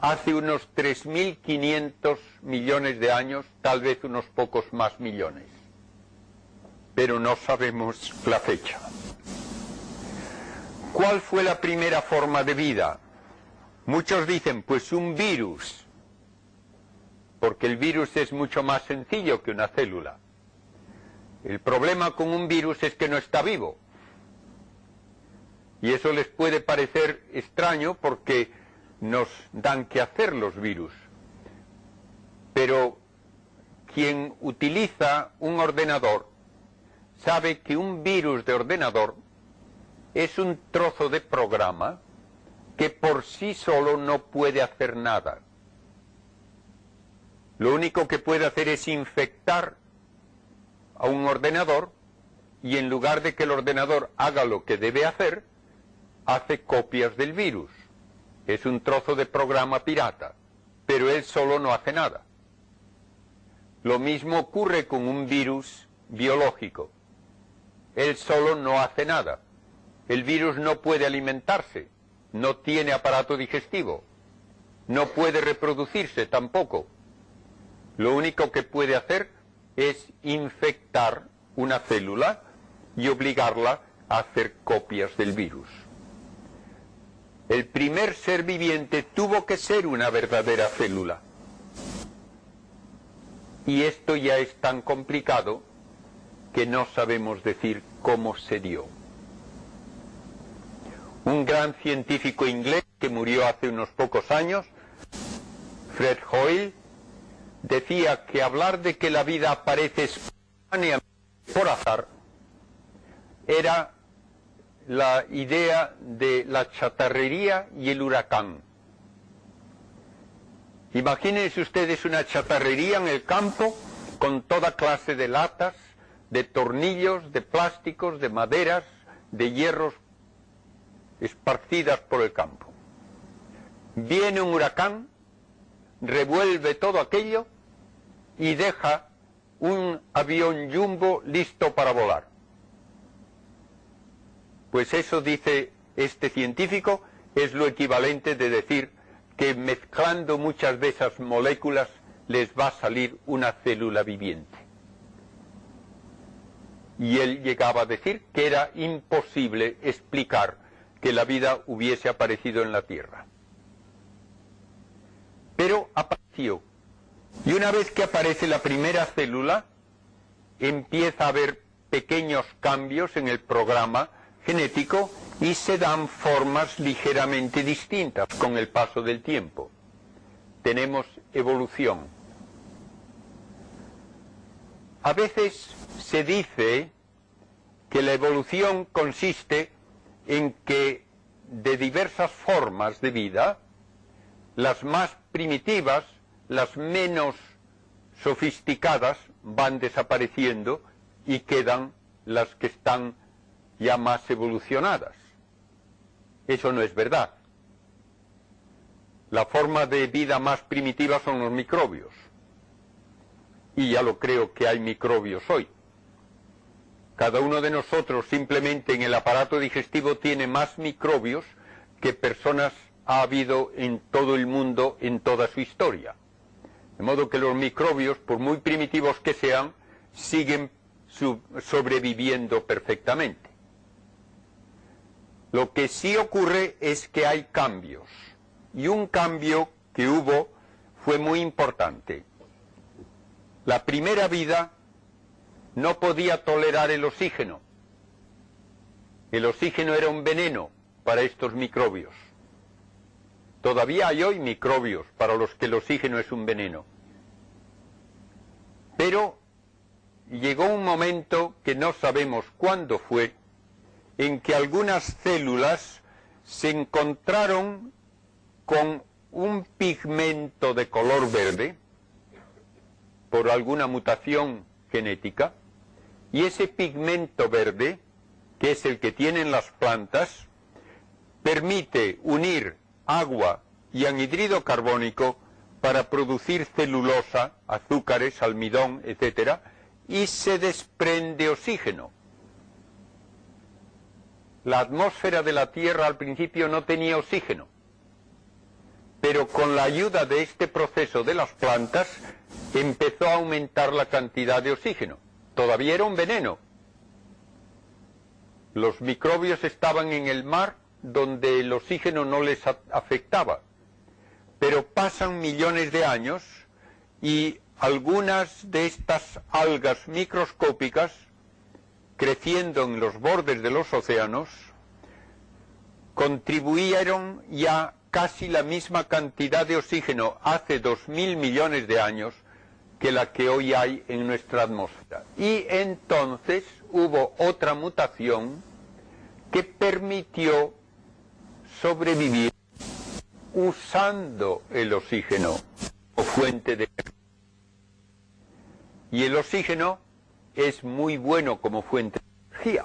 [0.00, 5.46] hace unos 3.500 millones de años, tal vez unos pocos más millones.
[6.96, 8.80] Pero no sabemos la fecha.
[10.92, 12.98] ¿Cuál fue la primera forma de vida?
[13.84, 15.85] Muchos dicen, pues un virus,
[17.40, 20.18] porque el virus es mucho más sencillo que una célula.
[21.44, 23.78] El problema con un virus es que no está vivo.
[25.82, 28.50] Y eso les puede parecer extraño porque
[29.00, 30.92] nos dan que hacer los virus.
[32.54, 32.98] Pero
[33.94, 36.28] quien utiliza un ordenador
[37.18, 39.16] sabe que un virus de ordenador
[40.14, 42.00] es un trozo de programa
[42.76, 45.40] que por sí solo no puede hacer nada.
[47.58, 49.76] Lo único que puede hacer es infectar
[50.94, 51.92] a un ordenador
[52.62, 55.44] y en lugar de que el ordenador haga lo que debe hacer,
[56.26, 57.70] hace copias del virus.
[58.46, 60.34] Es un trozo de programa pirata,
[60.84, 62.24] pero él solo no hace nada.
[63.82, 66.90] Lo mismo ocurre con un virus biológico.
[67.94, 69.40] Él solo no hace nada.
[70.08, 71.88] El virus no puede alimentarse,
[72.32, 74.04] no tiene aparato digestivo,
[74.86, 76.86] no puede reproducirse tampoco.
[77.96, 79.30] Lo único que puede hacer
[79.76, 82.42] es infectar una célula
[82.96, 85.68] y obligarla a hacer copias del virus.
[87.48, 91.20] El primer ser viviente tuvo que ser una verdadera célula.
[93.66, 95.62] Y esto ya es tan complicado
[96.52, 98.86] que no sabemos decir cómo se dio.
[101.24, 104.66] Un gran científico inglés que murió hace unos pocos años,
[105.96, 106.72] Fred Hoyle,
[107.62, 111.06] decía que hablar de que la vida aparece espontáneamente
[111.52, 112.08] por azar
[113.46, 113.92] era
[114.88, 118.62] la idea de la chatarrería y el huracán.
[120.94, 123.76] Imagínense ustedes una chatarrería en el campo
[124.18, 125.74] con toda clase de latas,
[126.30, 128.84] de tornillos, de plásticos, de maderas,
[129.30, 129.94] de hierros
[131.20, 132.72] esparcidas por el campo.
[133.94, 135.08] Viene un huracán,
[136.00, 137.46] revuelve todo aquello
[138.38, 139.08] y deja
[139.60, 142.28] un avión jumbo listo para volar.
[144.70, 147.02] Pues eso, dice este científico,
[147.34, 148.90] es lo equivalente de decir
[149.36, 151.88] que mezclando muchas de esas moléculas
[152.28, 154.58] les va a salir una célula viviente.
[156.98, 160.56] Y él llegaba a decir que era imposible explicar
[161.00, 163.26] que la vida hubiese aparecido en la Tierra.
[165.56, 166.62] Pero apareció
[167.44, 169.66] y una vez que aparece la primera célula,
[170.58, 174.10] empieza a haber pequeños cambios en el programa
[174.44, 179.70] genético y se dan formas ligeramente distintas con el paso del tiempo.
[180.62, 182.06] Tenemos evolución.
[185.02, 185.68] A veces
[186.00, 186.90] se dice
[187.90, 189.70] que la evolución consiste
[190.26, 191.04] en que
[191.48, 193.58] de diversas formas de vida,
[194.56, 196.02] las más primitivas
[196.48, 197.34] las menos
[198.22, 200.82] sofisticadas van desapareciendo
[201.26, 201.92] y quedan
[202.24, 203.14] las que están
[203.78, 205.12] ya más evolucionadas.
[206.46, 207.34] Eso no es verdad.
[209.28, 212.14] La forma de vida más primitiva son los microbios.
[213.76, 215.68] Y ya lo creo que hay microbios hoy.
[217.14, 221.44] Cada uno de nosotros simplemente en el aparato digestivo tiene más microbios
[222.00, 222.72] que personas
[223.06, 226.14] ha habido en todo el mundo en toda su historia.
[226.98, 229.72] De modo que los microbios, por muy primitivos que sean,
[230.12, 230.70] siguen
[231.08, 233.48] sobreviviendo perfectamente.
[235.52, 238.08] Lo que sí ocurre es que hay cambios.
[238.74, 240.48] Y un cambio que hubo
[241.04, 242.24] fue muy importante.
[243.64, 244.72] La primera vida
[245.74, 247.60] no podía tolerar el oxígeno.
[249.30, 250.70] El oxígeno era un veneno
[251.04, 252.14] para estos microbios.
[253.66, 256.84] Todavía hay hoy microbios para los que el oxígeno es un veneno.
[258.96, 259.40] Pero
[260.30, 263.34] llegó un momento que no sabemos cuándo fue,
[264.18, 266.00] en que algunas células
[266.44, 267.92] se encontraron
[268.66, 269.02] con
[269.32, 271.76] un pigmento de color verde
[273.30, 275.54] por alguna mutación genética,
[276.30, 277.98] y ese pigmento verde,
[278.60, 280.46] que es el que tienen las plantas,
[281.42, 282.76] permite unir
[283.06, 285.38] agua y anhidrido carbónico
[285.80, 289.60] para producir celulosa, azúcares, almidón, etc.,
[290.08, 292.10] y se desprende oxígeno.
[294.64, 297.68] La atmósfera de la Tierra al principio no tenía oxígeno,
[299.20, 302.08] pero con la ayuda de este proceso de las plantas
[302.74, 305.18] empezó a aumentar la cantidad de oxígeno.
[305.54, 306.58] Todavía era un veneno.
[308.74, 310.76] Los microbios estaban en el mar
[311.12, 313.60] donde el oxígeno no les afectaba.
[314.58, 316.42] Pero pasan millones de años
[317.22, 321.12] y algunas de estas algas microscópicas,
[322.16, 324.48] creciendo en los bordes de los océanos,
[326.14, 332.34] contribuyeron ya casi la misma cantidad de oxígeno hace dos mil millones de años
[332.98, 335.24] que la que hoy hay en nuestra atmósfera.
[335.36, 338.62] Y entonces hubo otra mutación
[339.52, 340.72] que permitió
[341.80, 342.52] sobrevivir
[343.54, 345.56] usando el oxígeno
[346.14, 346.88] o fuente de
[349.10, 349.98] y el oxígeno
[350.54, 352.84] es muy bueno como fuente de energía.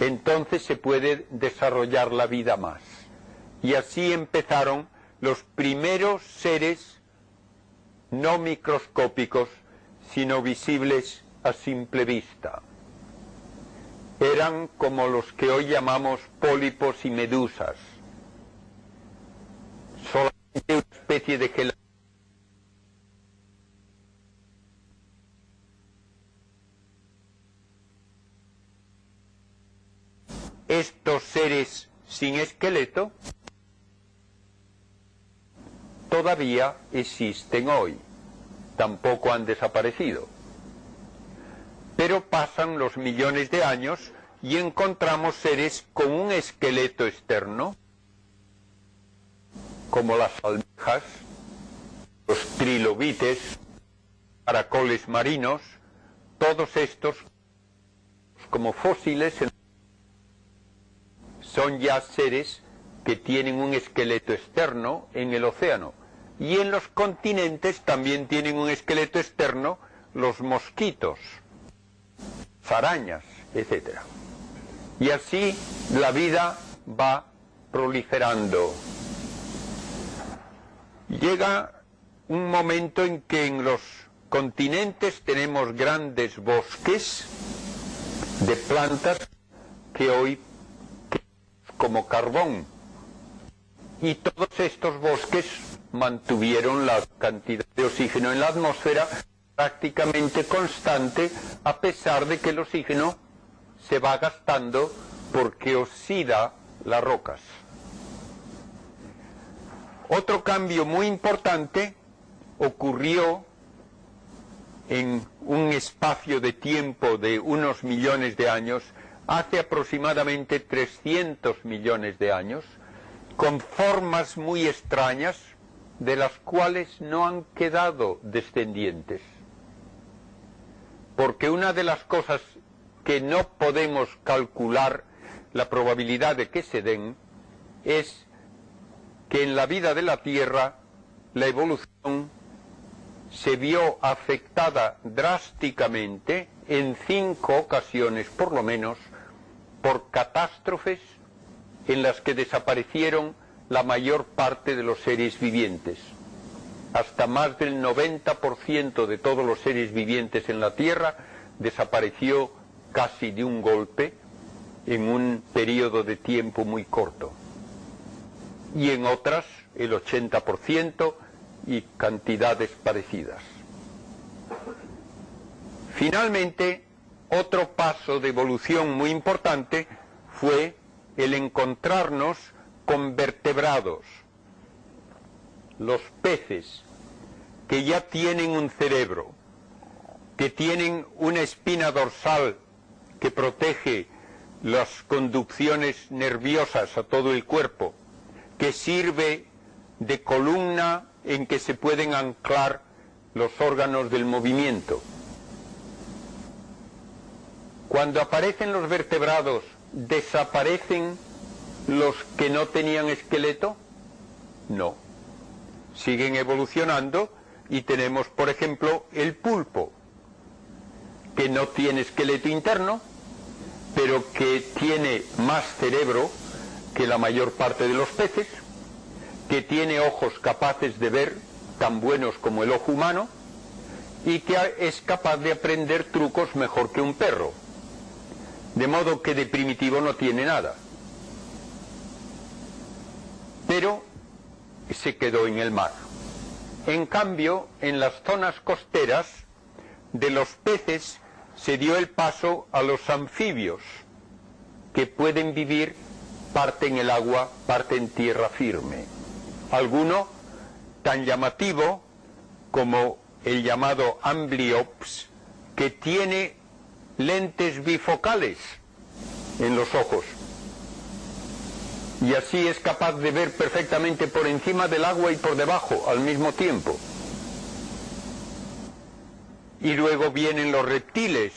[0.00, 2.82] Entonces se puede desarrollar la vida más.
[3.62, 4.88] Y así empezaron
[5.20, 7.00] los primeros seres
[8.10, 9.48] no microscópicos,
[10.10, 12.62] sino visibles a simple vista.
[14.20, 17.76] Eran como los que hoy llamamos pólipos y medusas.
[20.12, 21.78] Solamente una especie de gelatina
[30.68, 33.10] estos seres sin esqueleto
[36.10, 37.96] todavía existen hoy,
[38.76, 40.37] tampoco han desaparecido.
[41.98, 47.74] Pero pasan los millones de años y encontramos seres con un esqueleto externo,
[49.90, 51.02] como las almejas,
[52.28, 53.58] los trilobites,
[54.44, 55.60] caracoles marinos,
[56.38, 57.16] todos estos
[58.48, 59.34] como fósiles
[61.40, 62.62] son ya seres
[63.04, 65.94] que tienen un esqueleto externo en el océano.
[66.38, 69.80] Y en los continentes también tienen un esqueleto externo
[70.14, 71.18] los mosquitos,
[72.70, 73.98] arañas, etc.
[75.00, 75.56] Y así
[75.94, 76.58] la vida
[76.88, 77.26] va
[77.70, 78.74] proliferando.
[81.08, 81.72] Llega
[82.28, 83.80] un momento en que en los
[84.28, 87.24] continentes tenemos grandes bosques
[88.40, 89.18] de plantas
[89.94, 90.38] que hoy
[91.78, 92.66] como carbón.
[94.02, 95.46] Y todos estos bosques
[95.92, 99.08] mantuvieron la cantidad de oxígeno en la atmósfera
[99.58, 101.32] prácticamente constante
[101.64, 103.18] a pesar de que el oxígeno
[103.88, 104.88] se va gastando
[105.32, 106.52] porque oxida
[106.84, 107.40] las rocas.
[110.08, 111.96] Otro cambio muy importante
[112.60, 113.44] ocurrió
[114.88, 118.84] en un espacio de tiempo de unos millones de años
[119.26, 122.64] hace aproximadamente 300 millones de años,
[123.36, 125.36] con formas muy extrañas
[125.98, 129.20] de las cuales no han quedado descendientes.
[131.18, 132.40] Porque una de las cosas
[133.02, 135.02] que no podemos calcular
[135.52, 137.16] la probabilidad de que se den
[137.84, 138.24] es
[139.28, 140.76] que en la vida de la Tierra
[141.34, 142.30] la evolución
[143.32, 148.96] se vio afectada drásticamente en cinco ocasiones por lo menos
[149.82, 151.00] por catástrofes
[151.88, 153.34] en las que desaparecieron
[153.68, 155.98] la mayor parte de los seres vivientes.
[156.92, 161.16] Hasta más del 90% de todos los seres vivientes en la Tierra
[161.58, 162.50] desapareció
[162.92, 164.14] casi de un golpe
[164.86, 167.32] en un periodo de tiempo muy corto.
[168.74, 171.14] Y en otras el 80%
[171.66, 173.42] y cantidades parecidas.
[175.94, 176.84] Finalmente,
[177.28, 179.86] otro paso de evolución muy importante
[180.32, 180.76] fue
[181.16, 182.38] el encontrarnos
[182.86, 184.04] con vertebrados,
[185.78, 186.82] los peces,
[187.68, 189.32] que ya tienen un cerebro,
[190.36, 192.56] que tienen una espina dorsal
[193.20, 194.06] que protege
[194.62, 197.94] las conducciones nerviosas a todo el cuerpo,
[198.56, 199.46] que sirve
[199.98, 202.82] de columna en que se pueden anclar
[203.34, 205.00] los órganos del movimiento.
[207.88, 209.62] Cuando aparecen los vertebrados,
[209.92, 211.18] ¿desaparecen
[211.86, 213.76] los que no tenían esqueleto?
[214.68, 215.07] No.
[216.04, 217.30] Siguen evolucionando
[217.68, 219.92] y tenemos, por ejemplo, el pulpo,
[221.36, 223.00] que no tiene esqueleto interno,
[223.94, 226.30] pero que tiene más cerebro
[226.94, 228.46] que la mayor parte de los peces,
[229.48, 231.36] que tiene ojos capaces de ver
[231.78, 233.28] tan buenos como el ojo humano
[234.24, 237.52] y que es capaz de aprender trucos mejor que un perro.
[238.74, 240.74] De modo que de primitivo no tiene nada.
[243.66, 244.02] Pero
[244.94, 245.92] se quedó en el mar.
[246.86, 249.26] En cambio, en las zonas costeras
[250.12, 251.18] de los peces
[251.56, 253.82] se dio el paso a los anfibios,
[254.94, 255.94] que pueden vivir
[256.52, 259.04] parte en el agua, parte en tierra firme.
[259.70, 260.28] Alguno
[261.02, 262.02] tan llamativo
[262.70, 265.26] como el llamado ambliops,
[265.76, 266.56] que tiene
[267.18, 268.58] lentes bifocales
[269.58, 270.24] en los ojos.
[272.20, 276.20] Y así es capaz de ver perfectamente por encima del agua y por debajo al
[276.20, 276.96] mismo tiempo.
[279.80, 281.52] Y luego vienen los reptiles.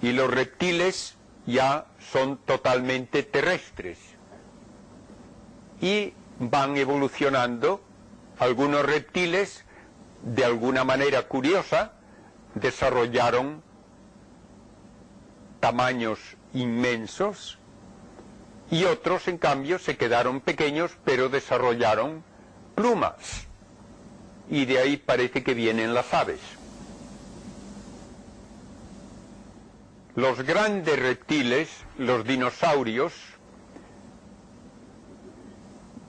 [0.00, 1.16] Y los reptiles
[1.46, 3.98] ya son totalmente terrestres.
[5.80, 7.82] Y van evolucionando
[8.38, 9.64] algunos reptiles
[10.22, 11.92] de alguna manera curiosa
[12.54, 13.62] desarrollaron
[15.60, 16.18] tamaños
[16.54, 17.58] inmensos
[18.72, 22.24] y otros en cambio se quedaron pequeños pero desarrollaron
[22.74, 23.46] plumas
[24.48, 26.40] y de ahí parece que vienen las aves.
[30.14, 31.68] Los grandes reptiles,
[31.98, 33.12] los dinosaurios,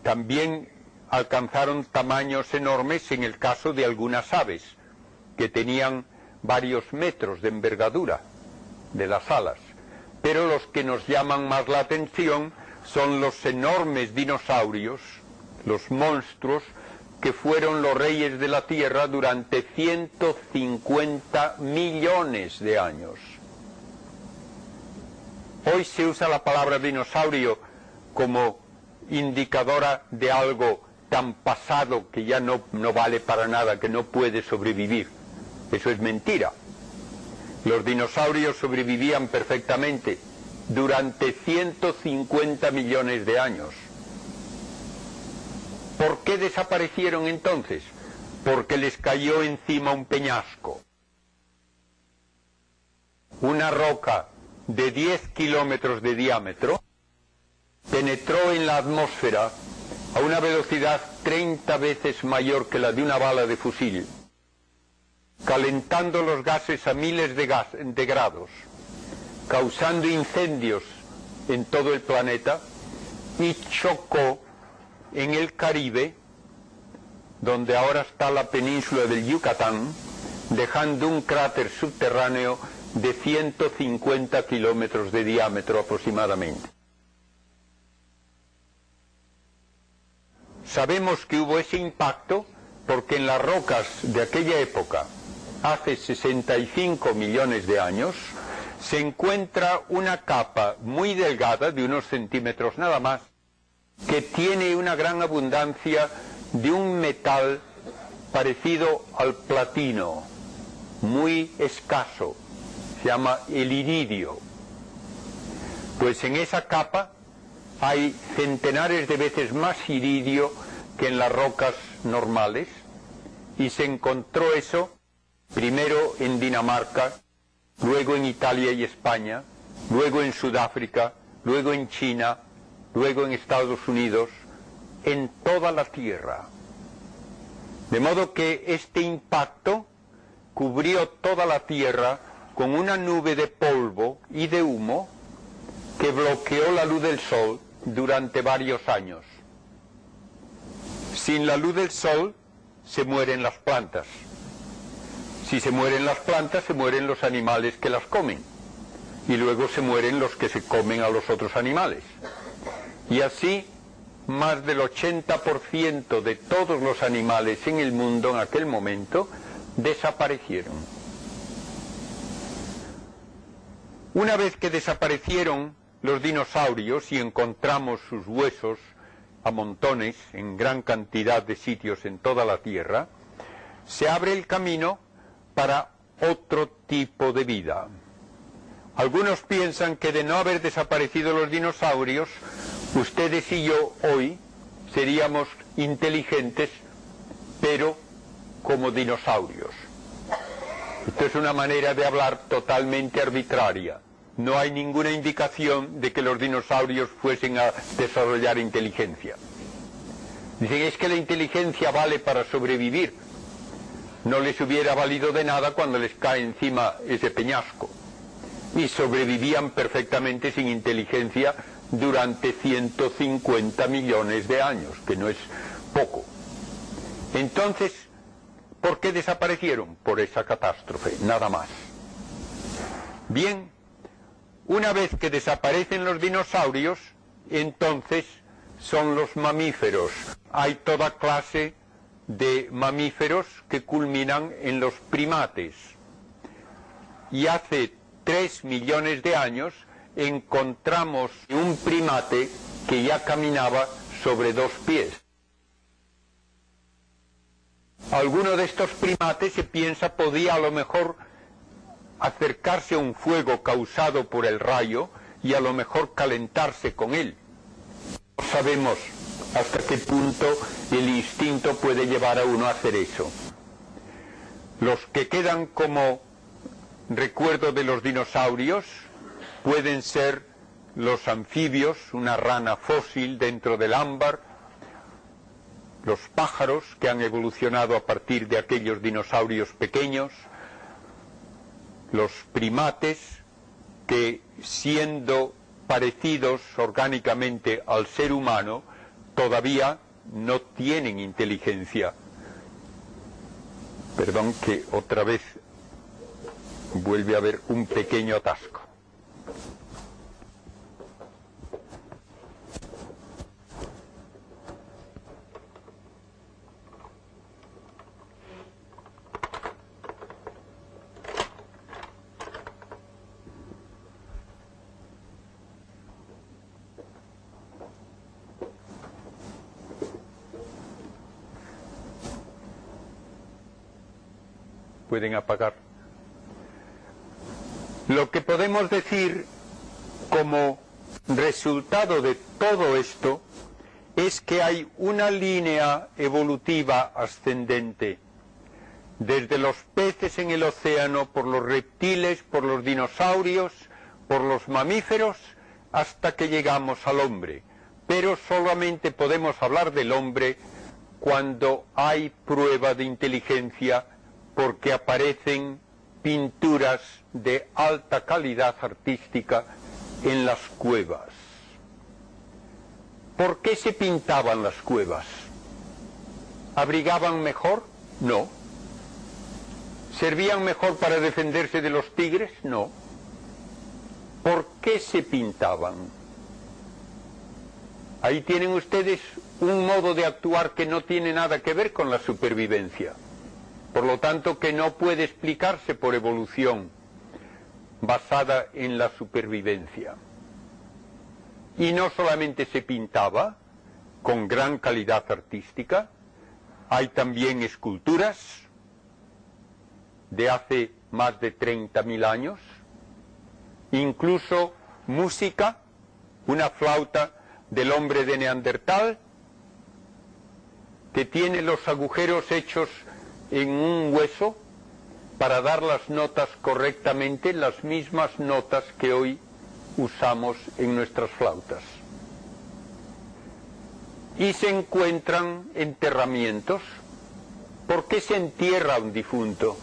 [0.01, 0.69] también
[1.09, 4.63] alcanzaron tamaños enormes en el caso de algunas aves,
[5.37, 6.05] que tenían
[6.41, 8.21] varios metros de envergadura
[8.93, 9.57] de las alas.
[10.23, 12.53] Pero los que nos llaman más la atención
[12.85, 15.01] son los enormes dinosaurios,
[15.65, 16.63] los monstruos,
[17.21, 23.19] que fueron los reyes de la Tierra durante 150 millones de años.
[25.73, 27.59] Hoy se usa la palabra dinosaurio
[28.13, 28.59] como
[29.09, 34.41] indicadora de algo tan pasado que ya no, no vale para nada, que no puede
[34.41, 35.09] sobrevivir.
[35.71, 36.53] Eso es mentira.
[37.65, 40.19] Los dinosaurios sobrevivían perfectamente
[40.67, 43.73] durante 150 millones de años.
[45.97, 47.83] ¿Por qué desaparecieron entonces?
[48.43, 50.81] Porque les cayó encima un peñasco.
[53.41, 54.27] Una roca
[54.67, 56.81] de 10 kilómetros de diámetro
[57.89, 59.51] penetró en la atmósfera
[60.15, 64.05] a una velocidad 30 veces mayor que la de una bala de fusil,
[65.45, 68.49] calentando los gases a miles de, grados,
[69.47, 70.83] causando incendios
[71.47, 72.61] en todo el planeta
[73.39, 74.39] y chocó
[75.13, 76.15] en el Caribe,
[77.41, 79.93] donde ahora está la península del Yucatán,
[80.49, 82.57] dejando un cráter subterráneo
[82.93, 86.69] de 150 kilómetros de diámetro aproximadamente.
[90.65, 92.45] Sabemos que hubo ese impacto
[92.87, 95.05] porque en las rocas de aquella época,
[95.63, 98.15] hace 65 millones de años,
[98.81, 103.21] se encuentra una capa muy delgada, de unos centímetros nada más,
[104.07, 106.09] que tiene una gran abundancia
[106.51, 107.61] de un metal
[108.33, 110.23] parecido al platino,
[111.01, 112.35] muy escaso,
[113.01, 114.37] se llama el iridio.
[115.97, 117.11] Pues en esa capa
[117.79, 120.51] hay centenares de veces más iridio
[120.97, 122.67] que en las rocas normales
[123.57, 124.92] y se encontró eso
[125.53, 127.13] primero en Dinamarca,
[127.83, 129.43] luego en Italia y España,
[129.89, 132.39] luego en Sudáfrica, luego en China,
[132.93, 134.29] luego en Estados Unidos,
[135.03, 136.47] en toda la Tierra.
[137.91, 139.85] De modo que este impacto
[140.53, 142.19] cubrió toda la Tierra
[142.55, 145.09] con una nube de polvo y de humo
[145.99, 149.23] que bloqueó la luz del sol durante varios años.
[151.15, 152.33] Sin la luz del sol
[152.85, 154.07] se mueren las plantas.
[155.47, 158.39] Si se mueren las plantas, se mueren los animales que las comen.
[159.27, 162.03] Y luego se mueren los que se comen a los otros animales.
[163.09, 163.65] Y así,
[164.27, 169.29] más del 80% de todos los animales en el mundo en aquel momento
[169.75, 170.73] desaparecieron.
[174.13, 178.77] Una vez que desaparecieron los dinosaurios y encontramos sus huesos
[179.43, 183.07] a montones en gran cantidad de sitios en toda la Tierra,
[183.87, 184.99] se abre el camino
[185.53, 185.89] para
[186.21, 187.87] otro tipo de vida.
[188.95, 192.29] Algunos piensan que de no haber desaparecido los dinosaurios,
[192.95, 194.37] ustedes y yo hoy
[194.93, 195.47] seríamos
[195.77, 196.69] inteligentes,
[197.59, 197.97] pero
[198.61, 199.71] como dinosaurios.
[201.07, 203.99] Esto es una manera de hablar totalmente arbitraria
[204.37, 209.35] no hay ninguna indicación de que los dinosaurios fuesen a desarrollar inteligencia.
[210.59, 213.13] Dicen, es que la inteligencia vale para sobrevivir.
[214.25, 217.89] No les hubiera valido de nada cuando les cae encima ese peñasco.
[218.75, 221.55] Y sobrevivían perfectamente sin inteligencia
[221.91, 225.37] durante 150 millones de años, que no es
[225.93, 226.25] poco.
[227.33, 227.91] Entonces,
[228.81, 229.95] ¿por qué desaparecieron?
[229.95, 231.67] Por esa catástrofe, nada más.
[233.29, 233.69] Bien,
[234.67, 236.99] una vez que desaparecen los dinosaurios,
[237.49, 238.25] entonces
[238.79, 240.11] son los mamíferos.
[240.51, 241.73] Hay toda clase
[242.27, 245.75] de mamíferos que culminan en los primates.
[247.31, 247.93] Y hace
[248.23, 249.73] tres millones de años
[250.15, 252.49] encontramos un primate
[252.87, 253.87] que ya caminaba
[254.23, 255.23] sobre dos pies.
[258.11, 261.15] alguno de estos primates se piensa podía a lo mejor
[262.19, 265.09] acercarse a un fuego causado por el rayo
[265.41, 267.35] y a lo mejor calentarse con él.
[268.37, 268.97] No sabemos
[269.55, 270.47] hasta qué punto
[270.91, 273.31] el instinto puede llevar a uno a hacer eso.
[274.79, 276.21] Los que quedan como
[277.09, 278.85] recuerdo de los dinosaurios
[279.63, 280.45] pueden ser
[280.95, 284.41] los anfibios, una rana fósil dentro del ámbar,
[286.05, 290.31] los pájaros que han evolucionado a partir de aquellos dinosaurios pequeños,
[292.11, 293.19] los primates
[294.05, 295.53] que siendo
[295.87, 298.83] parecidos orgánicamente al ser humano,
[299.35, 299.97] todavía
[300.31, 302.13] no tienen inteligencia.
[304.15, 305.41] Perdón que otra vez
[306.93, 308.82] vuelve a haber un pequeño atasco.
[335.13, 335.75] Pueden apagar.
[338.07, 339.45] Lo que podemos decir
[340.31, 340.79] como
[341.27, 343.39] resultado de todo esto
[344.15, 348.17] es que hay una línea evolutiva ascendente,
[349.19, 353.71] desde los peces en el océano, por los reptiles, por los dinosaurios,
[354.27, 355.37] por los mamíferos,
[355.91, 357.61] hasta que llegamos al hombre.
[358.07, 360.57] Pero solamente podemos hablar del hombre
[361.19, 364.07] cuando hay prueba de inteligencia
[364.55, 365.79] porque aparecen
[366.21, 367.01] pinturas
[367.33, 369.65] de alta calidad artística
[370.23, 371.29] en las cuevas.
[373.37, 375.25] ¿Por qué se pintaban las cuevas?
[376.75, 377.83] ¿Abrigaban mejor?
[378.21, 378.47] No.
[380.17, 382.51] ¿Servían mejor para defenderse de los tigres?
[382.63, 382.91] No.
[384.43, 385.95] ¿Por qué se pintaban?
[388.21, 389.19] Ahí tienen ustedes
[389.59, 393.13] un modo de actuar que no tiene nada que ver con la supervivencia
[393.93, 396.89] por lo tanto que no puede explicarse por evolución
[398.01, 400.15] basada en la supervivencia.
[401.77, 403.57] Y no solamente se pintaba
[404.23, 406.09] con gran calidad artística,
[406.89, 408.61] hay también esculturas
[410.31, 412.59] de hace más de 30.000 años,
[413.91, 414.73] incluso
[415.05, 415.77] música,
[416.47, 417.33] una flauta
[417.69, 419.19] del hombre de Neandertal,
[421.13, 422.89] que tiene los agujeros hechos
[423.53, 424.55] en un hueso
[425.37, 429.37] para dar las notas correctamente, las mismas notas que hoy
[429.95, 431.83] usamos en nuestras flautas.
[434.39, 436.81] Y se encuentran enterramientos.
[437.87, 439.77] ¿Por qué se entierra un difunto?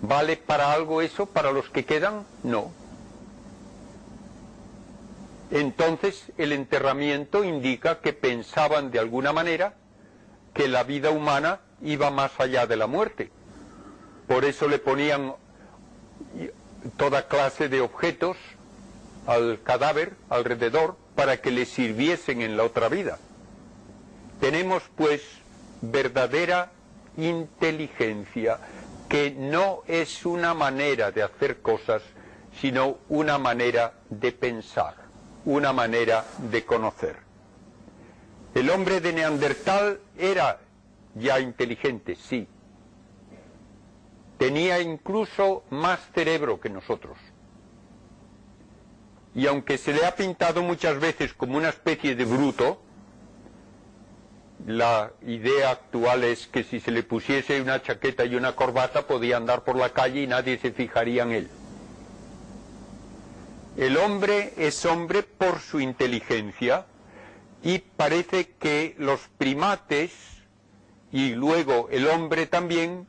[0.00, 2.24] ¿Vale para algo eso, para los que quedan?
[2.42, 2.72] No.
[5.52, 9.74] Entonces el enterramiento indica que pensaban de alguna manera
[10.54, 13.30] que la vida humana iba más allá de la muerte.
[14.26, 15.34] Por eso le ponían
[16.96, 18.36] toda clase de objetos
[19.26, 23.18] al cadáver alrededor para que le sirviesen en la otra vida.
[24.40, 25.22] Tenemos pues
[25.80, 26.72] verdadera
[27.16, 28.58] inteligencia
[29.08, 32.02] que no es una manera de hacer cosas,
[32.60, 34.94] sino una manera de pensar,
[35.44, 37.16] una manera de conocer.
[38.54, 40.60] El hombre de Neandertal era
[41.14, 42.46] ya inteligente, sí.
[44.38, 47.16] Tenía incluso más cerebro que nosotros.
[49.34, 52.82] Y aunque se le ha pintado muchas veces como una especie de bruto,
[54.66, 59.38] la idea actual es que si se le pusiese una chaqueta y una corbata podía
[59.38, 61.48] andar por la calle y nadie se fijaría en él.
[63.76, 66.84] El hombre es hombre por su inteligencia,
[67.62, 70.12] y parece que los primates
[71.12, 73.06] y luego el hombre también,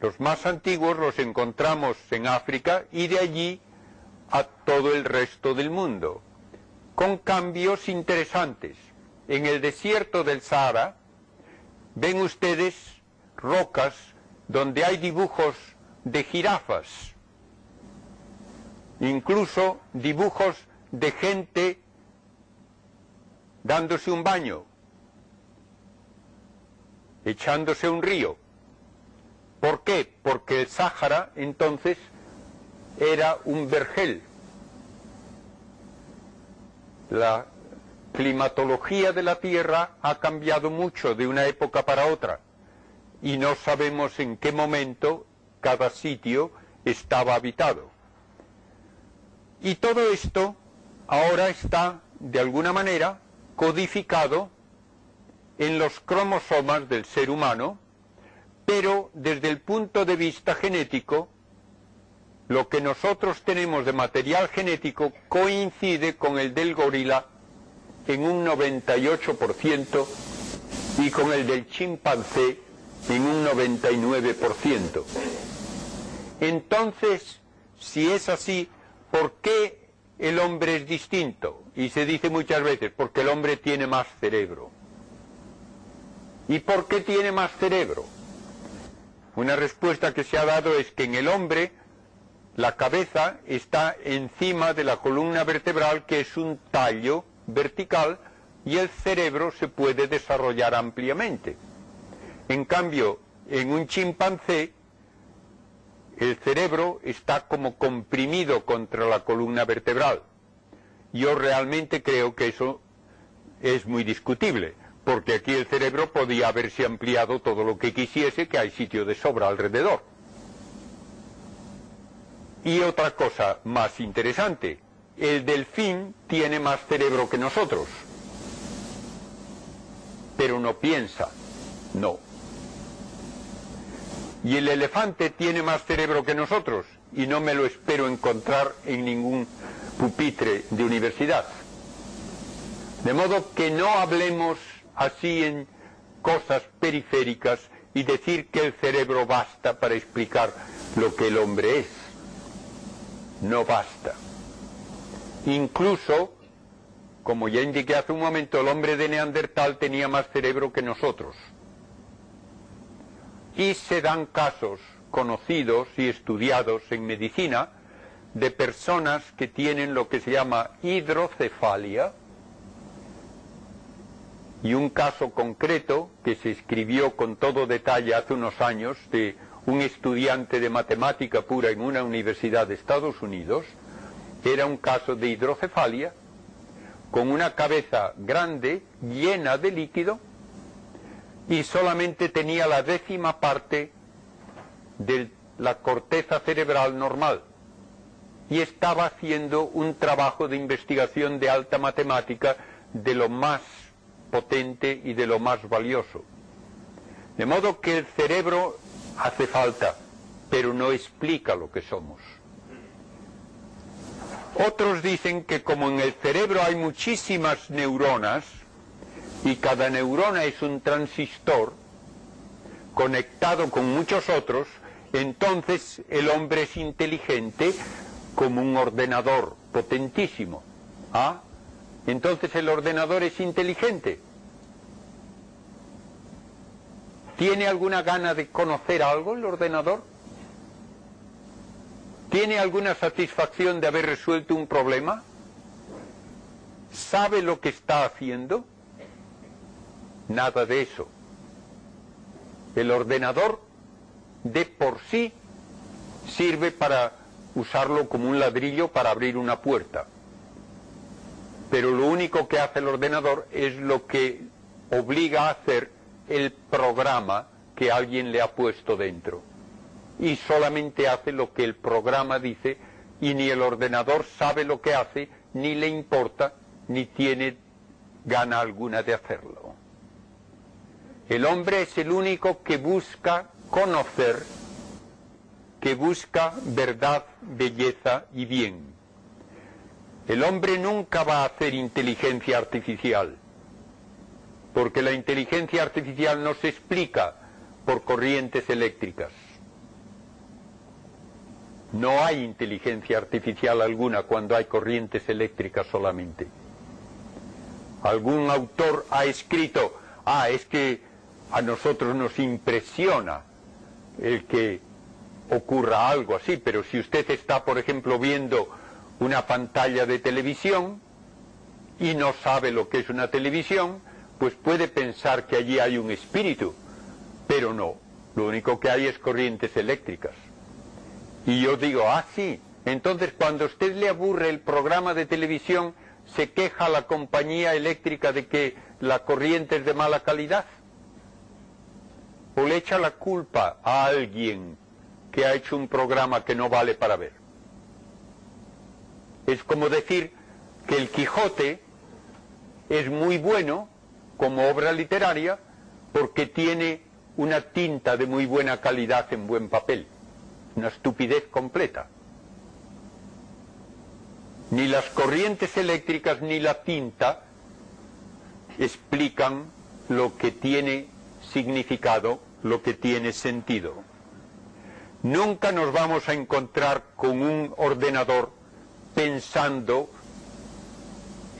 [0.00, 3.60] los más antiguos los encontramos en África y de allí
[4.30, 6.22] a todo el resto del mundo,
[6.94, 8.76] con cambios interesantes.
[9.26, 10.96] En el desierto del Sahara
[11.94, 12.74] ven ustedes
[13.36, 13.94] rocas
[14.46, 15.56] donde hay dibujos
[16.04, 17.14] de jirafas,
[19.00, 20.56] incluso dibujos
[20.92, 21.80] de gente
[23.68, 24.64] dándose un baño,
[27.26, 28.38] echándose un río.
[29.60, 30.10] ¿Por qué?
[30.22, 31.98] Porque el Sáhara entonces
[32.98, 34.22] era un vergel.
[37.10, 37.44] La
[38.14, 42.40] climatología de la Tierra ha cambiado mucho de una época para otra
[43.20, 45.26] y no sabemos en qué momento
[45.60, 46.52] cada sitio
[46.86, 47.90] estaba habitado.
[49.60, 50.56] Y todo esto
[51.06, 53.20] ahora está, de alguna manera,
[53.58, 54.50] codificado
[55.58, 57.76] en los cromosomas del ser humano,
[58.64, 61.28] pero desde el punto de vista genético,
[62.46, 67.26] lo que nosotros tenemos de material genético coincide con el del gorila
[68.06, 70.06] en un 98%
[70.98, 72.60] y con el del chimpancé
[73.08, 75.02] en un 99%.
[76.40, 77.40] Entonces,
[77.80, 78.68] si es así,
[79.10, 79.88] ¿por qué
[80.20, 81.64] el hombre es distinto?
[81.78, 84.68] Y se dice muchas veces, porque el hombre tiene más cerebro.
[86.48, 88.04] ¿Y por qué tiene más cerebro?
[89.36, 91.70] Una respuesta que se ha dado es que en el hombre
[92.56, 98.18] la cabeza está encima de la columna vertebral, que es un tallo vertical,
[98.64, 101.56] y el cerebro se puede desarrollar ampliamente.
[102.48, 104.72] En cambio, en un chimpancé,
[106.16, 110.22] el cerebro está como comprimido contra la columna vertebral.
[111.12, 112.80] Yo realmente creo que eso
[113.62, 118.58] es muy discutible, porque aquí el cerebro podía haberse ampliado todo lo que quisiese, que
[118.58, 120.02] hay sitio de sobra alrededor.
[122.64, 124.78] Y otra cosa más interesante,
[125.16, 127.88] el delfín tiene más cerebro que nosotros,
[130.36, 131.30] pero no piensa,
[131.94, 132.18] no.
[134.44, 139.04] Y el elefante tiene más cerebro que nosotros y no me lo espero encontrar en
[139.04, 139.48] ningún
[139.98, 141.44] pupitre de universidad.
[143.04, 144.58] De modo que no hablemos
[144.94, 145.66] así en
[146.22, 147.60] cosas periféricas
[147.94, 150.52] y decir que el cerebro basta para explicar
[150.96, 151.86] lo que el hombre es.
[153.42, 154.14] No basta.
[155.46, 156.32] Incluso,
[157.22, 161.36] como ya indiqué hace un momento, el hombre de Neandertal tenía más cerebro que nosotros
[163.56, 164.78] y se dan casos
[165.10, 167.70] conocidos y estudiados en medicina
[168.38, 172.12] de personas que tienen lo que se llama hidrocefalia
[174.62, 179.36] y un caso concreto que se escribió con todo detalle hace unos años de
[179.66, 183.66] un estudiante de matemática pura en una universidad de Estados Unidos,
[184.44, 186.12] era un caso de hidrocefalia
[187.10, 190.18] con una cabeza grande llena de líquido
[191.48, 193.90] y solamente tenía la décima parte
[194.98, 197.42] de la corteza cerebral normal
[198.50, 202.56] y estaba haciendo un trabajo de investigación de alta matemática
[202.92, 203.60] de lo más
[204.30, 206.24] potente y de lo más valioso.
[207.36, 208.78] De modo que el cerebro
[209.18, 209.96] hace falta,
[210.50, 212.20] pero no explica lo que somos.
[214.66, 218.44] Otros dicen que como en el cerebro hay muchísimas neuronas,
[219.44, 221.72] y cada neurona es un transistor
[222.94, 224.66] conectado con muchos otros,
[225.12, 227.72] entonces el hombre es inteligente
[228.38, 230.62] como un ordenador potentísimo.
[231.12, 231.40] ¿Ah?
[232.06, 234.20] Entonces el ordenador es inteligente.
[237.36, 240.04] ¿Tiene alguna gana de conocer algo el ordenador?
[242.30, 245.24] ¿Tiene alguna satisfacción de haber resuelto un problema?
[246.92, 248.64] ¿Sabe lo que está haciendo?
[250.28, 251.08] Nada de eso.
[252.76, 253.60] El ordenador
[254.44, 255.32] de por sí
[256.28, 257.17] sirve para
[257.54, 260.06] usarlo como un ladrillo para abrir una puerta.
[261.70, 264.42] Pero lo único que hace el ordenador es lo que
[264.90, 265.90] obliga a hacer
[266.28, 269.42] el programa que alguien le ha puesto dentro.
[270.18, 272.78] Y solamente hace lo que el programa dice
[273.20, 276.54] y ni el ordenador sabe lo que hace, ni le importa,
[276.88, 277.56] ni tiene
[278.24, 279.74] gana alguna de hacerlo.
[281.28, 284.42] El hombre es el único que busca conocer,
[285.80, 288.94] que busca verdad, belleza y bien.
[290.26, 293.36] El hombre nunca va a hacer inteligencia artificial,
[294.74, 297.34] porque la inteligencia artificial no se explica
[297.86, 299.32] por corrientes eléctricas.
[301.92, 306.46] No hay inteligencia artificial alguna cuando hay corrientes eléctricas solamente.
[308.02, 311.00] Algún autor ha escrito, ah, es que
[311.50, 313.40] a nosotros nos impresiona
[314.20, 314.80] el que
[315.50, 318.68] ocurra algo así, pero si usted está, por ejemplo, viendo
[319.20, 321.00] una pantalla de televisión
[321.98, 324.00] y no sabe lo que es una televisión,
[324.38, 326.74] pues puede pensar que allí hay un espíritu,
[327.46, 327.96] pero no,
[328.36, 330.32] lo único que hay es corrientes eléctricas.
[331.46, 335.94] Y yo digo, ah, sí, entonces cuando a usted le aburre el programa de televisión,
[336.36, 340.66] se queja la compañía eléctrica de que la corriente es de mala calidad?
[342.56, 344.76] ¿O le echa la culpa a alguien
[345.38, 347.30] que ha hecho un programa que no vale para ver?
[349.46, 350.32] Es como decir
[350.88, 351.80] que el Quijote
[352.88, 353.88] es muy bueno
[354.36, 355.60] como obra literaria
[356.12, 357.02] porque tiene
[357.36, 360.08] una tinta de muy buena calidad en buen papel.
[360.74, 362.08] Una estupidez completa.
[364.72, 367.44] Ni las corrientes eléctricas ni la tinta
[368.76, 369.66] explican
[370.08, 371.06] lo que tiene
[371.52, 374.07] significado, lo que tiene sentido.
[375.22, 378.50] Nunca nos vamos a encontrar con un ordenador
[379.14, 380.08] pensando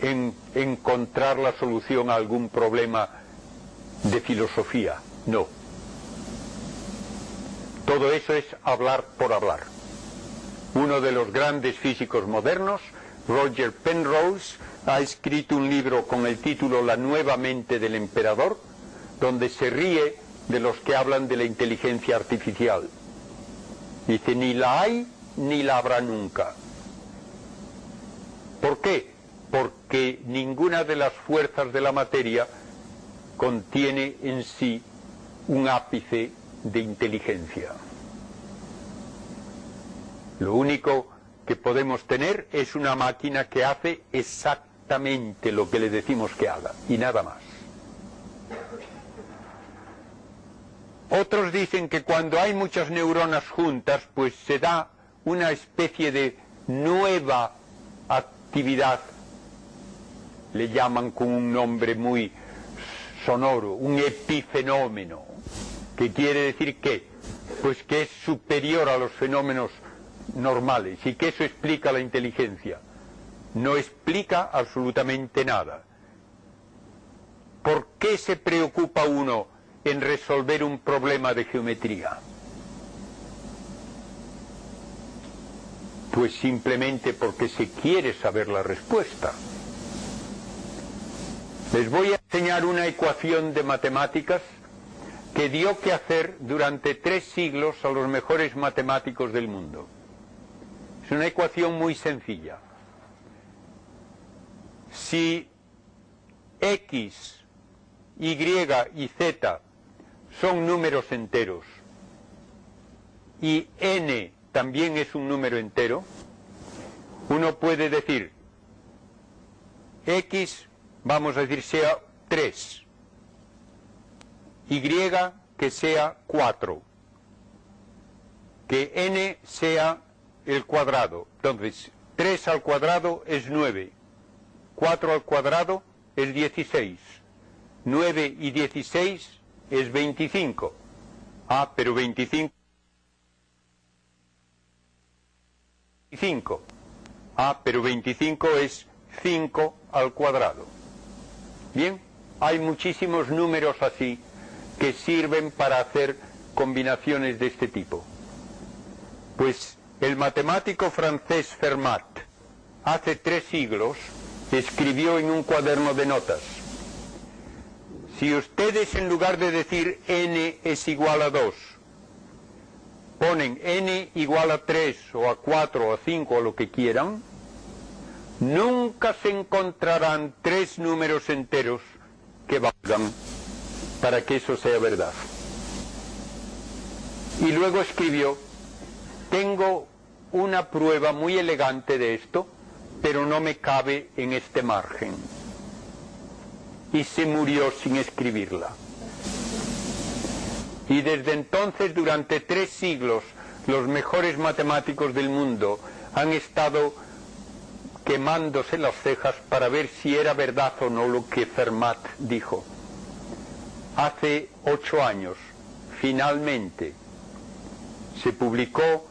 [0.01, 3.09] en encontrar la solución a algún problema
[4.05, 4.97] de filosofía.
[5.27, 5.49] No.
[7.85, 9.61] Todo eso es hablar por hablar.
[10.75, 12.81] Uno de los grandes físicos modernos,
[13.27, 14.57] Roger Penrose,
[14.87, 18.59] ha escrito un libro con el título La nueva mente del emperador,
[19.21, 22.89] donde se ríe de los que hablan de la inteligencia artificial.
[24.09, 25.07] Dice, ni la hay
[25.37, 26.55] ni la habrá nunca.
[28.61, 29.13] ¿Por qué?
[29.51, 32.49] Porque ninguna de las fuerzas de la materia
[33.37, 34.83] contiene en sí
[35.47, 36.33] un ápice
[36.65, 37.73] de inteligencia.
[40.41, 41.07] Lo único
[41.47, 46.73] que podemos tener es una máquina que hace exactamente lo que le decimos que haga
[46.89, 47.48] y nada más.
[51.11, 54.91] Otros dicen que cuando hay muchas neuronas juntas, pues se da
[55.25, 56.37] una especie de
[56.67, 57.53] nueva
[58.09, 59.01] actividad,
[60.53, 62.31] le llaman con un nombre muy
[63.25, 65.25] sonoro, un epifenómeno,
[65.97, 67.09] que quiere decir que,
[67.63, 69.71] pues que es superior a los fenómenos
[70.35, 72.81] normales y que eso explica la inteligencia.
[73.55, 75.83] No explica absolutamente nada.
[77.63, 82.19] ¿Por qué se preocupa uno en resolver un problema de geometría?
[86.13, 89.33] Pues simplemente porque se quiere saber la respuesta.
[91.73, 94.41] Les voy a enseñar una ecuación de matemáticas
[95.35, 99.87] que dio que hacer durante tres siglos a los mejores matemáticos del mundo.
[101.05, 102.59] Es una ecuación muy sencilla.
[104.91, 105.49] Si
[106.61, 107.45] x,
[108.19, 109.61] y y z
[110.41, 111.65] son números enteros
[113.41, 116.05] y n también es un número entero,
[117.29, 118.33] uno puede decir
[120.07, 120.69] x
[121.09, 121.99] vamos a decir, sea
[122.29, 122.83] 3.
[124.69, 124.81] Y
[125.57, 126.83] que sea 4.
[128.69, 130.03] Que n sea
[130.45, 131.27] el cuadrado.
[131.37, 133.91] Entonces, 3 al cuadrado es 9.
[134.75, 135.83] 4 al cuadrado
[136.15, 136.99] es 16.
[137.85, 139.38] 9 y 16
[139.71, 140.73] es 25.
[141.49, 142.53] Ah, pero 25.
[146.11, 146.63] 25.
[147.37, 148.87] Ah, pero 25 es
[149.23, 150.67] 5 al cuadrado.
[151.75, 152.01] Bien,
[152.41, 154.19] hay muchísimos números así
[154.79, 156.17] que sirven para hacer
[156.55, 158.05] combinaciones de este tipo.
[159.37, 162.05] Pues el matemático francés Fermat,
[162.85, 163.97] hace tres siglos,
[164.51, 166.41] escribió en un cuaderno de notas,
[168.19, 171.55] si ustedes en lugar de decir n es igual a 2,
[173.19, 177.23] ponen n igual a 3 o a 4 o a 5 o lo que quieran,
[178.41, 181.81] nunca se encontrarán tres números enteros
[182.49, 183.13] que valgan
[184.01, 185.13] para que eso sea verdad.
[187.41, 188.37] Y luego escribió,
[189.31, 189.87] tengo
[190.33, 192.49] una prueba muy elegante de esto,
[193.01, 195.15] pero no me cabe en este margen.
[196.93, 198.71] Y se murió sin escribirla.
[200.89, 203.23] Y desde entonces, durante tres siglos,
[203.67, 205.79] los mejores matemáticos del mundo
[206.15, 206.95] han estado
[208.05, 212.65] quemándose las cejas para ver si era verdad o no lo que Fermat dijo.
[213.97, 215.37] Hace ocho años,
[216.01, 216.95] finalmente,
[218.23, 219.07] se publicó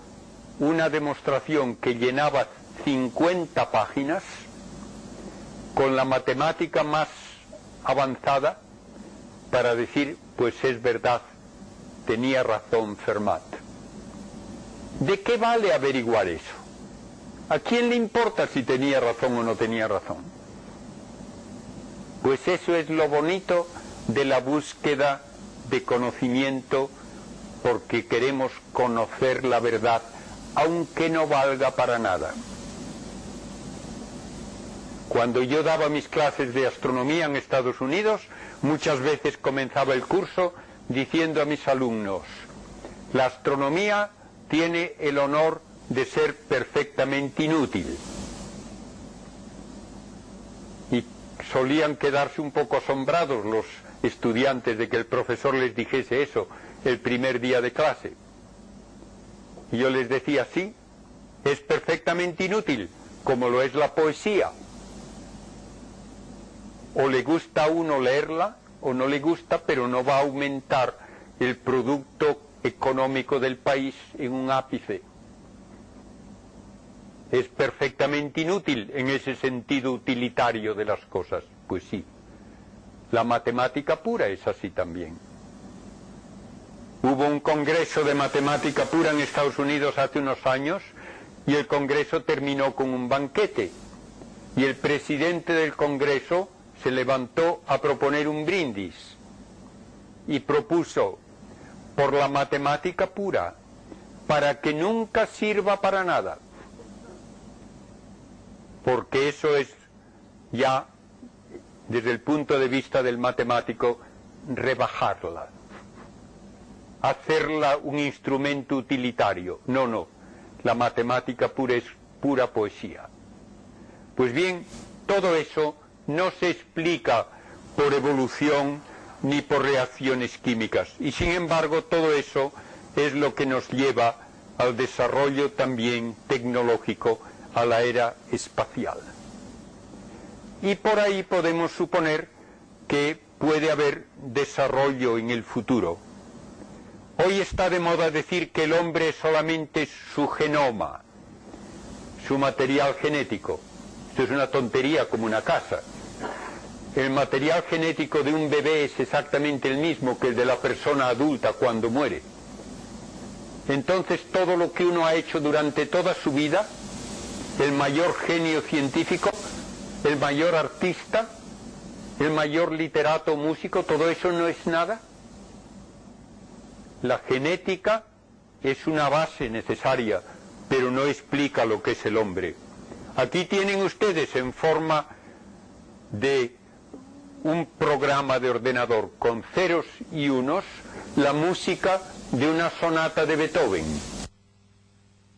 [0.59, 2.47] una demostración que llenaba
[2.83, 4.23] 50 páginas
[5.75, 7.07] con la matemática más
[7.83, 8.59] avanzada
[9.51, 11.21] para decir, pues es verdad,
[12.05, 13.43] tenía razón Fermat.
[14.99, 16.55] ¿De qué vale averiguar eso?
[17.49, 20.17] ¿A quién le importa si tenía razón o no tenía razón?
[22.23, 23.67] Pues eso es lo bonito
[24.07, 25.21] de la búsqueda
[25.69, 26.89] de conocimiento
[27.63, 30.01] porque queremos conocer la verdad,
[30.55, 32.33] aunque no valga para nada.
[35.09, 38.21] Cuando yo daba mis clases de astronomía en Estados Unidos,
[38.61, 40.53] muchas veces comenzaba el curso
[40.89, 42.23] diciendo a mis alumnos,
[43.13, 44.09] la astronomía
[44.49, 47.97] tiene el honor de ser perfectamente inútil.
[50.91, 51.05] Y
[51.51, 53.65] solían quedarse un poco asombrados los
[54.03, 56.47] estudiantes de que el profesor les dijese eso
[56.83, 58.13] el primer día de clase.
[59.71, 60.73] Y yo les decía, sí,
[61.43, 62.89] es perfectamente inútil,
[63.23, 64.51] como lo es la poesía.
[66.99, 70.97] O le gusta a uno leerla o no le gusta, pero no va a aumentar
[71.39, 75.03] el producto económico del país en un ápice.
[77.31, 81.43] Es perfectamente inútil en ese sentido utilitario de las cosas.
[81.67, 82.03] Pues sí,
[83.11, 85.19] la matemática pura es así también.
[87.03, 90.81] Hubo un congreso de matemática pura en Estados Unidos hace unos años
[91.45, 93.69] y el congreso terminó con un banquete.
[94.55, 96.49] Y el presidente del congreso
[96.83, 99.17] se levantó a proponer un brindis
[100.27, 101.17] y propuso
[101.95, 103.55] por la matemática pura,
[104.27, 106.37] para que nunca sirva para nada,
[108.83, 109.73] porque eso es
[110.51, 110.85] ya,
[111.87, 113.99] desde el punto de vista del matemático,
[114.47, 115.47] rebajarla,
[117.01, 119.61] hacerla un instrumento utilitario.
[119.65, 120.07] No, no,
[120.63, 121.85] la matemática pura es
[122.21, 123.09] pura poesía.
[124.15, 124.65] Pues bien,
[125.05, 125.75] todo eso
[126.07, 127.27] no se explica
[127.75, 128.81] por evolución,
[129.21, 130.89] ni por reacciones químicas.
[130.99, 132.51] Y sin embargo, todo eso
[132.95, 134.15] es lo que nos lleva
[134.57, 137.19] al desarrollo también tecnológico,
[137.53, 138.97] a la era espacial.
[140.61, 142.29] Y por ahí podemos suponer
[142.87, 145.99] que puede haber desarrollo en el futuro.
[147.23, 151.03] Hoy está de moda decir que el hombre es solamente su genoma,
[152.27, 153.59] su material genético.
[154.09, 155.81] Esto es una tontería como una casa
[156.97, 161.09] el material genético de un bebé es exactamente el mismo que el de la persona
[161.09, 162.23] adulta cuando muere.
[163.69, 166.67] Entonces todo lo que uno ha hecho durante toda su vida,
[167.59, 169.29] el mayor genio científico,
[170.05, 171.29] el mayor artista,
[172.19, 174.99] el mayor literato músico, todo eso no es nada.
[177.03, 178.05] La genética
[178.63, 180.23] es una base necesaria,
[180.67, 182.55] pero no explica lo que es el hombre.
[183.15, 185.05] Aquí tienen ustedes en forma
[186.11, 186.56] de
[187.47, 190.65] un programa de ordenador con ceros y unos
[191.15, 193.85] la música de una sonata de Beethoven.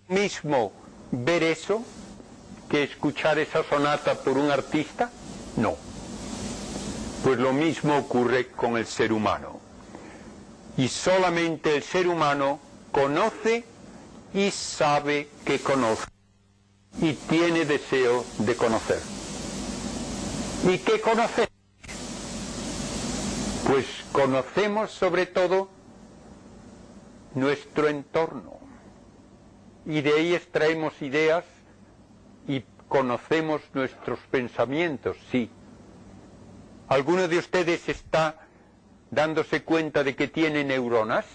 [0.08, 0.74] Mismo
[1.12, 1.84] ver eso
[2.68, 5.12] que escuchar esa sonata por un artista?
[5.56, 5.76] No.
[7.24, 9.60] Pues lo mismo ocurre con el ser humano.
[10.78, 12.60] Y solamente el ser humano
[12.92, 13.66] conoce
[14.34, 16.06] y sabe que conoce
[17.02, 19.00] y tiene deseo de conocer.
[20.68, 21.59] ¿Y qué conoce?
[23.68, 25.70] Pues conocemos sobre todo
[27.36, 28.60] nuestro entorno
[29.86, 31.46] y de ahí extraemos ideas
[32.48, 35.50] y conocemos nuestros pensamientos, sí.
[36.88, 38.48] ¿Alguno de ustedes está
[39.12, 41.26] dándose cuenta de que tiene neuronas?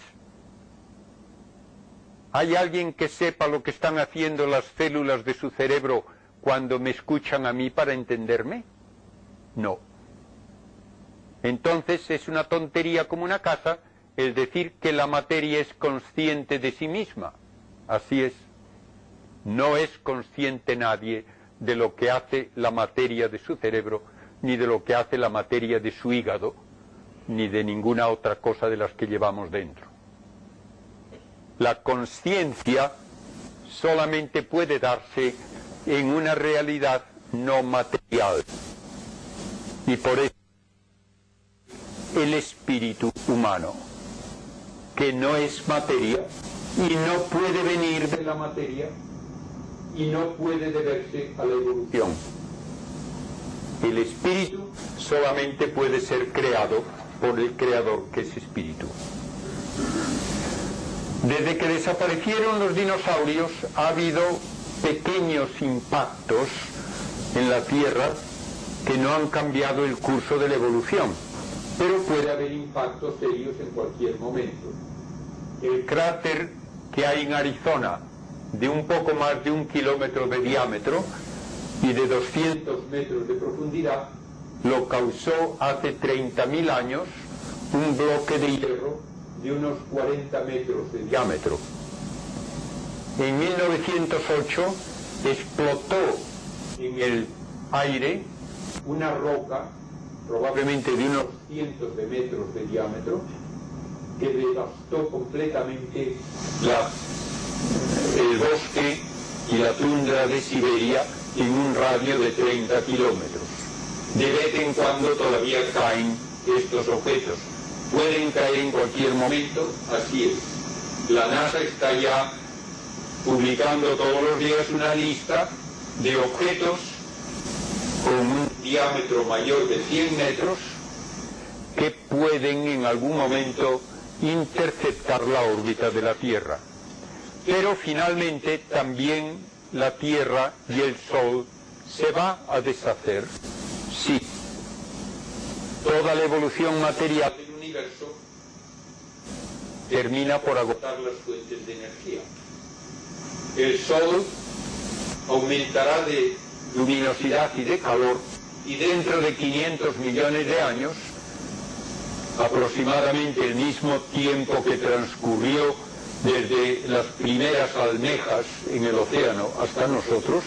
[2.33, 6.05] ¿Hay alguien que sepa lo que están haciendo las células de su cerebro
[6.41, 8.65] cuando me escuchan a mí para entenderme?
[9.55, 9.79] No.
[11.45, 13.79] Entonces es una tontería como una casa
[14.17, 17.35] el decir que la materia es consciente de sí misma.
[17.87, 18.33] Así es.
[19.45, 21.27] No es consciente nadie
[21.61, 24.03] de lo que hace la materia de su cerebro,
[24.41, 26.55] ni de lo que hace la materia de su hígado,
[27.29, 29.87] ni de ninguna otra cosa de las que llevamos dentro.
[31.59, 32.93] La conciencia
[33.69, 35.35] solamente puede darse
[35.85, 38.43] en una realidad no material.
[39.87, 40.44] Y por eso
[42.17, 43.75] el espíritu humano,
[44.95, 46.21] que no es materia
[46.77, 48.89] y no puede venir de la materia
[49.97, 52.11] y no puede deberse a la evolución.
[53.83, 54.61] El espíritu
[54.97, 56.85] solamente puede ser creado
[57.21, 58.87] por el creador que es espíritu.
[61.25, 64.21] Desde que desaparecieron los dinosaurios ha habido
[64.83, 66.49] pequeños impactos
[67.35, 68.11] en la Tierra
[68.87, 71.24] que no han cambiado el curso de la evolución
[71.79, 74.69] pero puede haber impactos serios en cualquier momento.
[75.63, 76.51] El cráter
[76.95, 78.01] que hay en Arizona,
[78.53, 81.03] de un poco más de un kilómetro de diámetro
[81.83, 84.09] y de 200 metros de profundidad,
[84.63, 87.03] lo causó hace 30.000 años
[87.73, 89.01] un bloque de hierro
[89.43, 91.59] de unos 40 metros de diámetro.
[93.19, 94.75] En 1908
[95.25, 95.97] explotó
[96.79, 97.27] en el
[97.73, 98.23] aire
[98.87, 99.69] una roca,
[100.29, 103.21] probablemente de unos cientos de metros de diámetro,
[104.19, 106.17] que devastó completamente
[108.17, 109.01] el bosque
[109.51, 111.05] y la tundra de Siberia
[111.37, 113.43] en un radio de 30 kilómetros.
[114.15, 116.17] De vez en cuando todavía caen
[116.57, 117.39] estos objetos.
[117.93, 121.11] Pueden caer en cualquier momento, así es.
[121.11, 122.33] La NASA está ya
[123.25, 125.49] publicando todos los días una lista
[126.03, 126.94] de objetos
[128.05, 130.59] con un diámetro mayor de 100 metros
[131.77, 133.81] que pueden en algún momento
[134.23, 136.59] interceptar la órbita de la Tierra.
[137.47, 139.39] Pero finalmente también
[139.73, 141.47] la Tierra y el Sol
[141.91, 143.25] se va a deshacer.
[143.93, 144.21] Sí.
[145.83, 148.15] Toda la evolución material del universo
[149.89, 152.21] termina por agotar las fuentes de energía.
[153.57, 154.25] El Sol
[155.29, 156.44] aumentará de
[156.75, 158.19] luminosidad y de calor
[158.67, 160.93] y dentro de 500 millones de años,
[162.39, 165.75] aproximadamente el mismo tiempo que transcurrió
[166.25, 170.43] desde las primeras almejas en el océano hasta nosotros,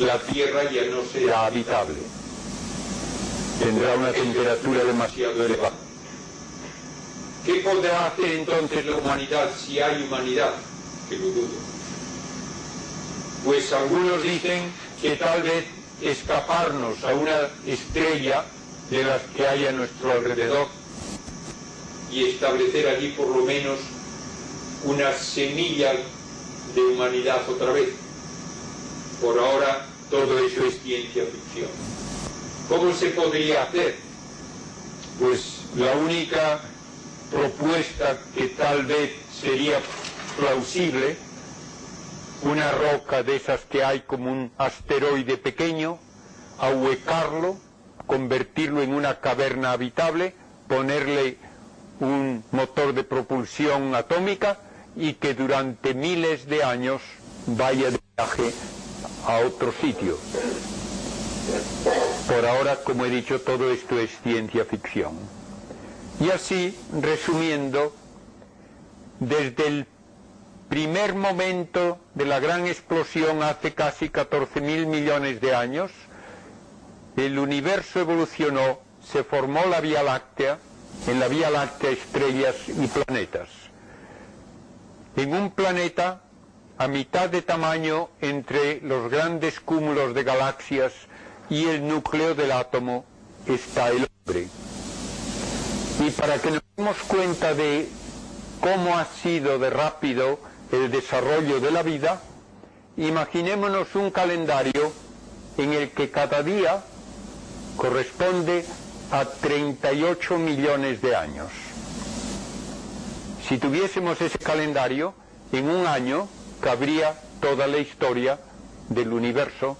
[0.00, 1.96] la Tierra ya no será habitable.
[3.60, 5.74] Tendrá una temperatura demasiado elevada.
[7.44, 10.54] ¿Qué podrá hacer entonces la humanidad si hay humanidad?
[11.08, 11.48] Que lo dudo.
[13.44, 14.70] Pues algunos dicen
[15.00, 15.64] que tal vez
[16.02, 18.44] escaparnos a una estrella
[18.90, 20.68] de las que hay a nuestro alrededor
[22.10, 23.78] y establecer allí por lo menos
[24.84, 25.92] una semilla
[26.74, 27.90] de humanidad otra vez.
[29.20, 31.70] Por ahora todo eso es ciencia ficción.
[32.68, 33.96] ¿Cómo se podría hacer?
[35.18, 36.60] Pues la única
[37.30, 39.80] propuesta que tal vez sería
[40.38, 41.16] plausible
[42.42, 45.98] una roca de esas que hay como un asteroide pequeño,
[46.58, 47.56] ahuecarlo,
[48.06, 50.34] convertirlo en una caverna habitable,
[50.68, 51.38] ponerle
[52.00, 54.58] un motor de propulsión atómica
[54.96, 57.02] y que durante miles de años
[57.46, 58.52] vaya de viaje
[59.26, 60.16] a otro sitio.
[62.26, 65.14] Por ahora, como he dicho, todo esto es ciencia ficción.
[66.20, 67.94] Y así, resumiendo,
[69.20, 69.86] desde el
[70.68, 75.90] primer momento de la gran explosión hace casi 14 mil millones de años,
[77.16, 80.58] el universo evolucionó, se formó la Vía Láctea,
[81.06, 83.48] en la Vía Láctea estrellas y planetas.
[85.16, 86.22] En un planeta
[86.76, 90.92] a mitad de tamaño entre los grandes cúmulos de galaxias
[91.50, 93.04] y el núcleo del átomo
[93.46, 94.46] está el hombre.
[96.06, 97.88] Y para que nos demos cuenta de
[98.60, 100.38] cómo ha sido de rápido
[100.72, 102.20] el desarrollo de la vida,
[102.96, 104.92] imaginémonos un calendario
[105.56, 106.82] en el que cada día
[107.76, 108.64] corresponde
[109.10, 111.48] a 38 millones de años.
[113.48, 115.14] Si tuviésemos ese calendario,
[115.52, 116.28] en un año
[116.60, 118.38] cabría toda la historia
[118.88, 119.78] del universo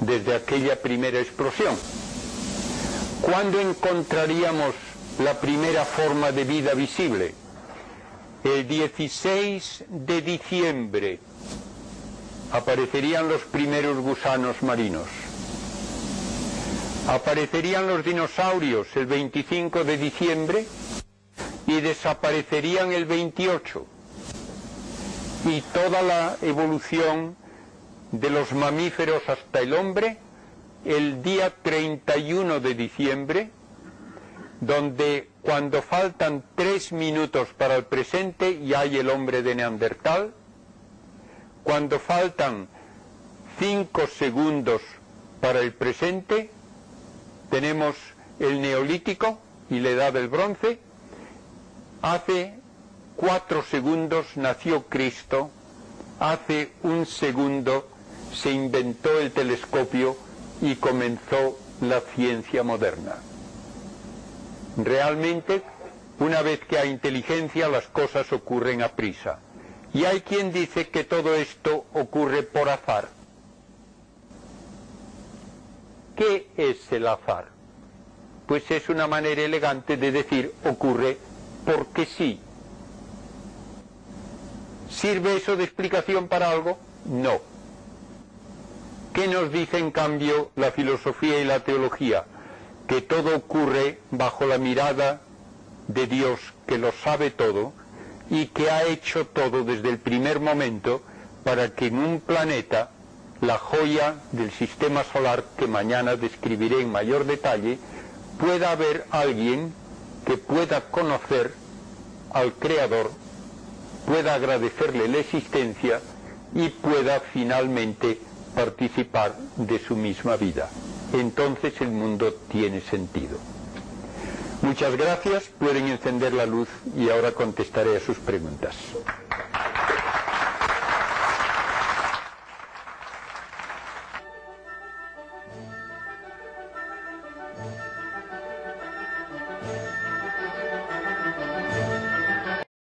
[0.00, 1.76] desde aquella primera explosión.
[3.22, 4.74] ¿Cuándo encontraríamos
[5.22, 7.34] la primera forma de vida visible?
[8.46, 11.18] El 16 de diciembre
[12.52, 15.08] aparecerían los primeros gusanos marinos.
[17.08, 20.64] Aparecerían los dinosaurios el 25 de diciembre
[21.66, 23.84] y desaparecerían el 28.
[25.46, 27.34] Y toda la evolución
[28.12, 30.18] de los mamíferos hasta el hombre
[30.84, 33.50] el día 31 de diciembre,
[34.60, 40.34] donde cuando faltan tres minutos para el presente ya hay el hombre de Neandertal,
[41.62, 42.66] cuando faltan
[43.56, 44.82] cinco segundos
[45.40, 46.50] para el presente,
[47.48, 47.94] tenemos
[48.40, 49.38] el neolítico
[49.70, 50.80] y la edad del bronce,
[52.02, 52.58] hace
[53.14, 55.50] cuatro segundos nació Cristo,
[56.18, 57.88] hace un segundo
[58.34, 60.16] se inventó el telescopio
[60.60, 63.14] y comenzó la ciencia moderna.
[64.76, 65.62] Realmente,
[66.18, 69.38] una vez que hay inteligencia, las cosas ocurren a prisa.
[69.94, 73.08] Y hay quien dice que todo esto ocurre por azar.
[76.14, 77.46] ¿Qué es el azar?
[78.46, 81.18] Pues es una manera elegante de decir ocurre
[81.64, 82.40] porque sí.
[84.90, 86.78] ¿Sirve eso de explicación para algo?
[87.06, 87.40] No.
[89.12, 92.24] ¿Qué nos dice en cambio la filosofía y la teología?
[92.86, 95.20] Que todo ocurre bajo la mirada
[95.88, 97.72] de Dios que lo sabe todo
[98.30, 101.02] y que ha hecho todo desde el primer momento
[101.44, 102.90] para que en un planeta
[103.40, 107.78] la joya del sistema solar que mañana describiré en mayor detalle,
[108.38, 109.72] pueda haber alguien
[110.24, 111.52] que pueda conocer
[112.32, 113.10] al Creador,
[114.06, 116.00] pueda agradecerle la existencia
[116.54, 118.18] y pueda finalmente
[118.54, 120.68] participar de su misma vida.
[121.12, 123.38] Entonces el mundo tiene sentido.
[124.62, 128.74] Muchas gracias, pueden encender la luz y ahora contestaré a sus preguntas.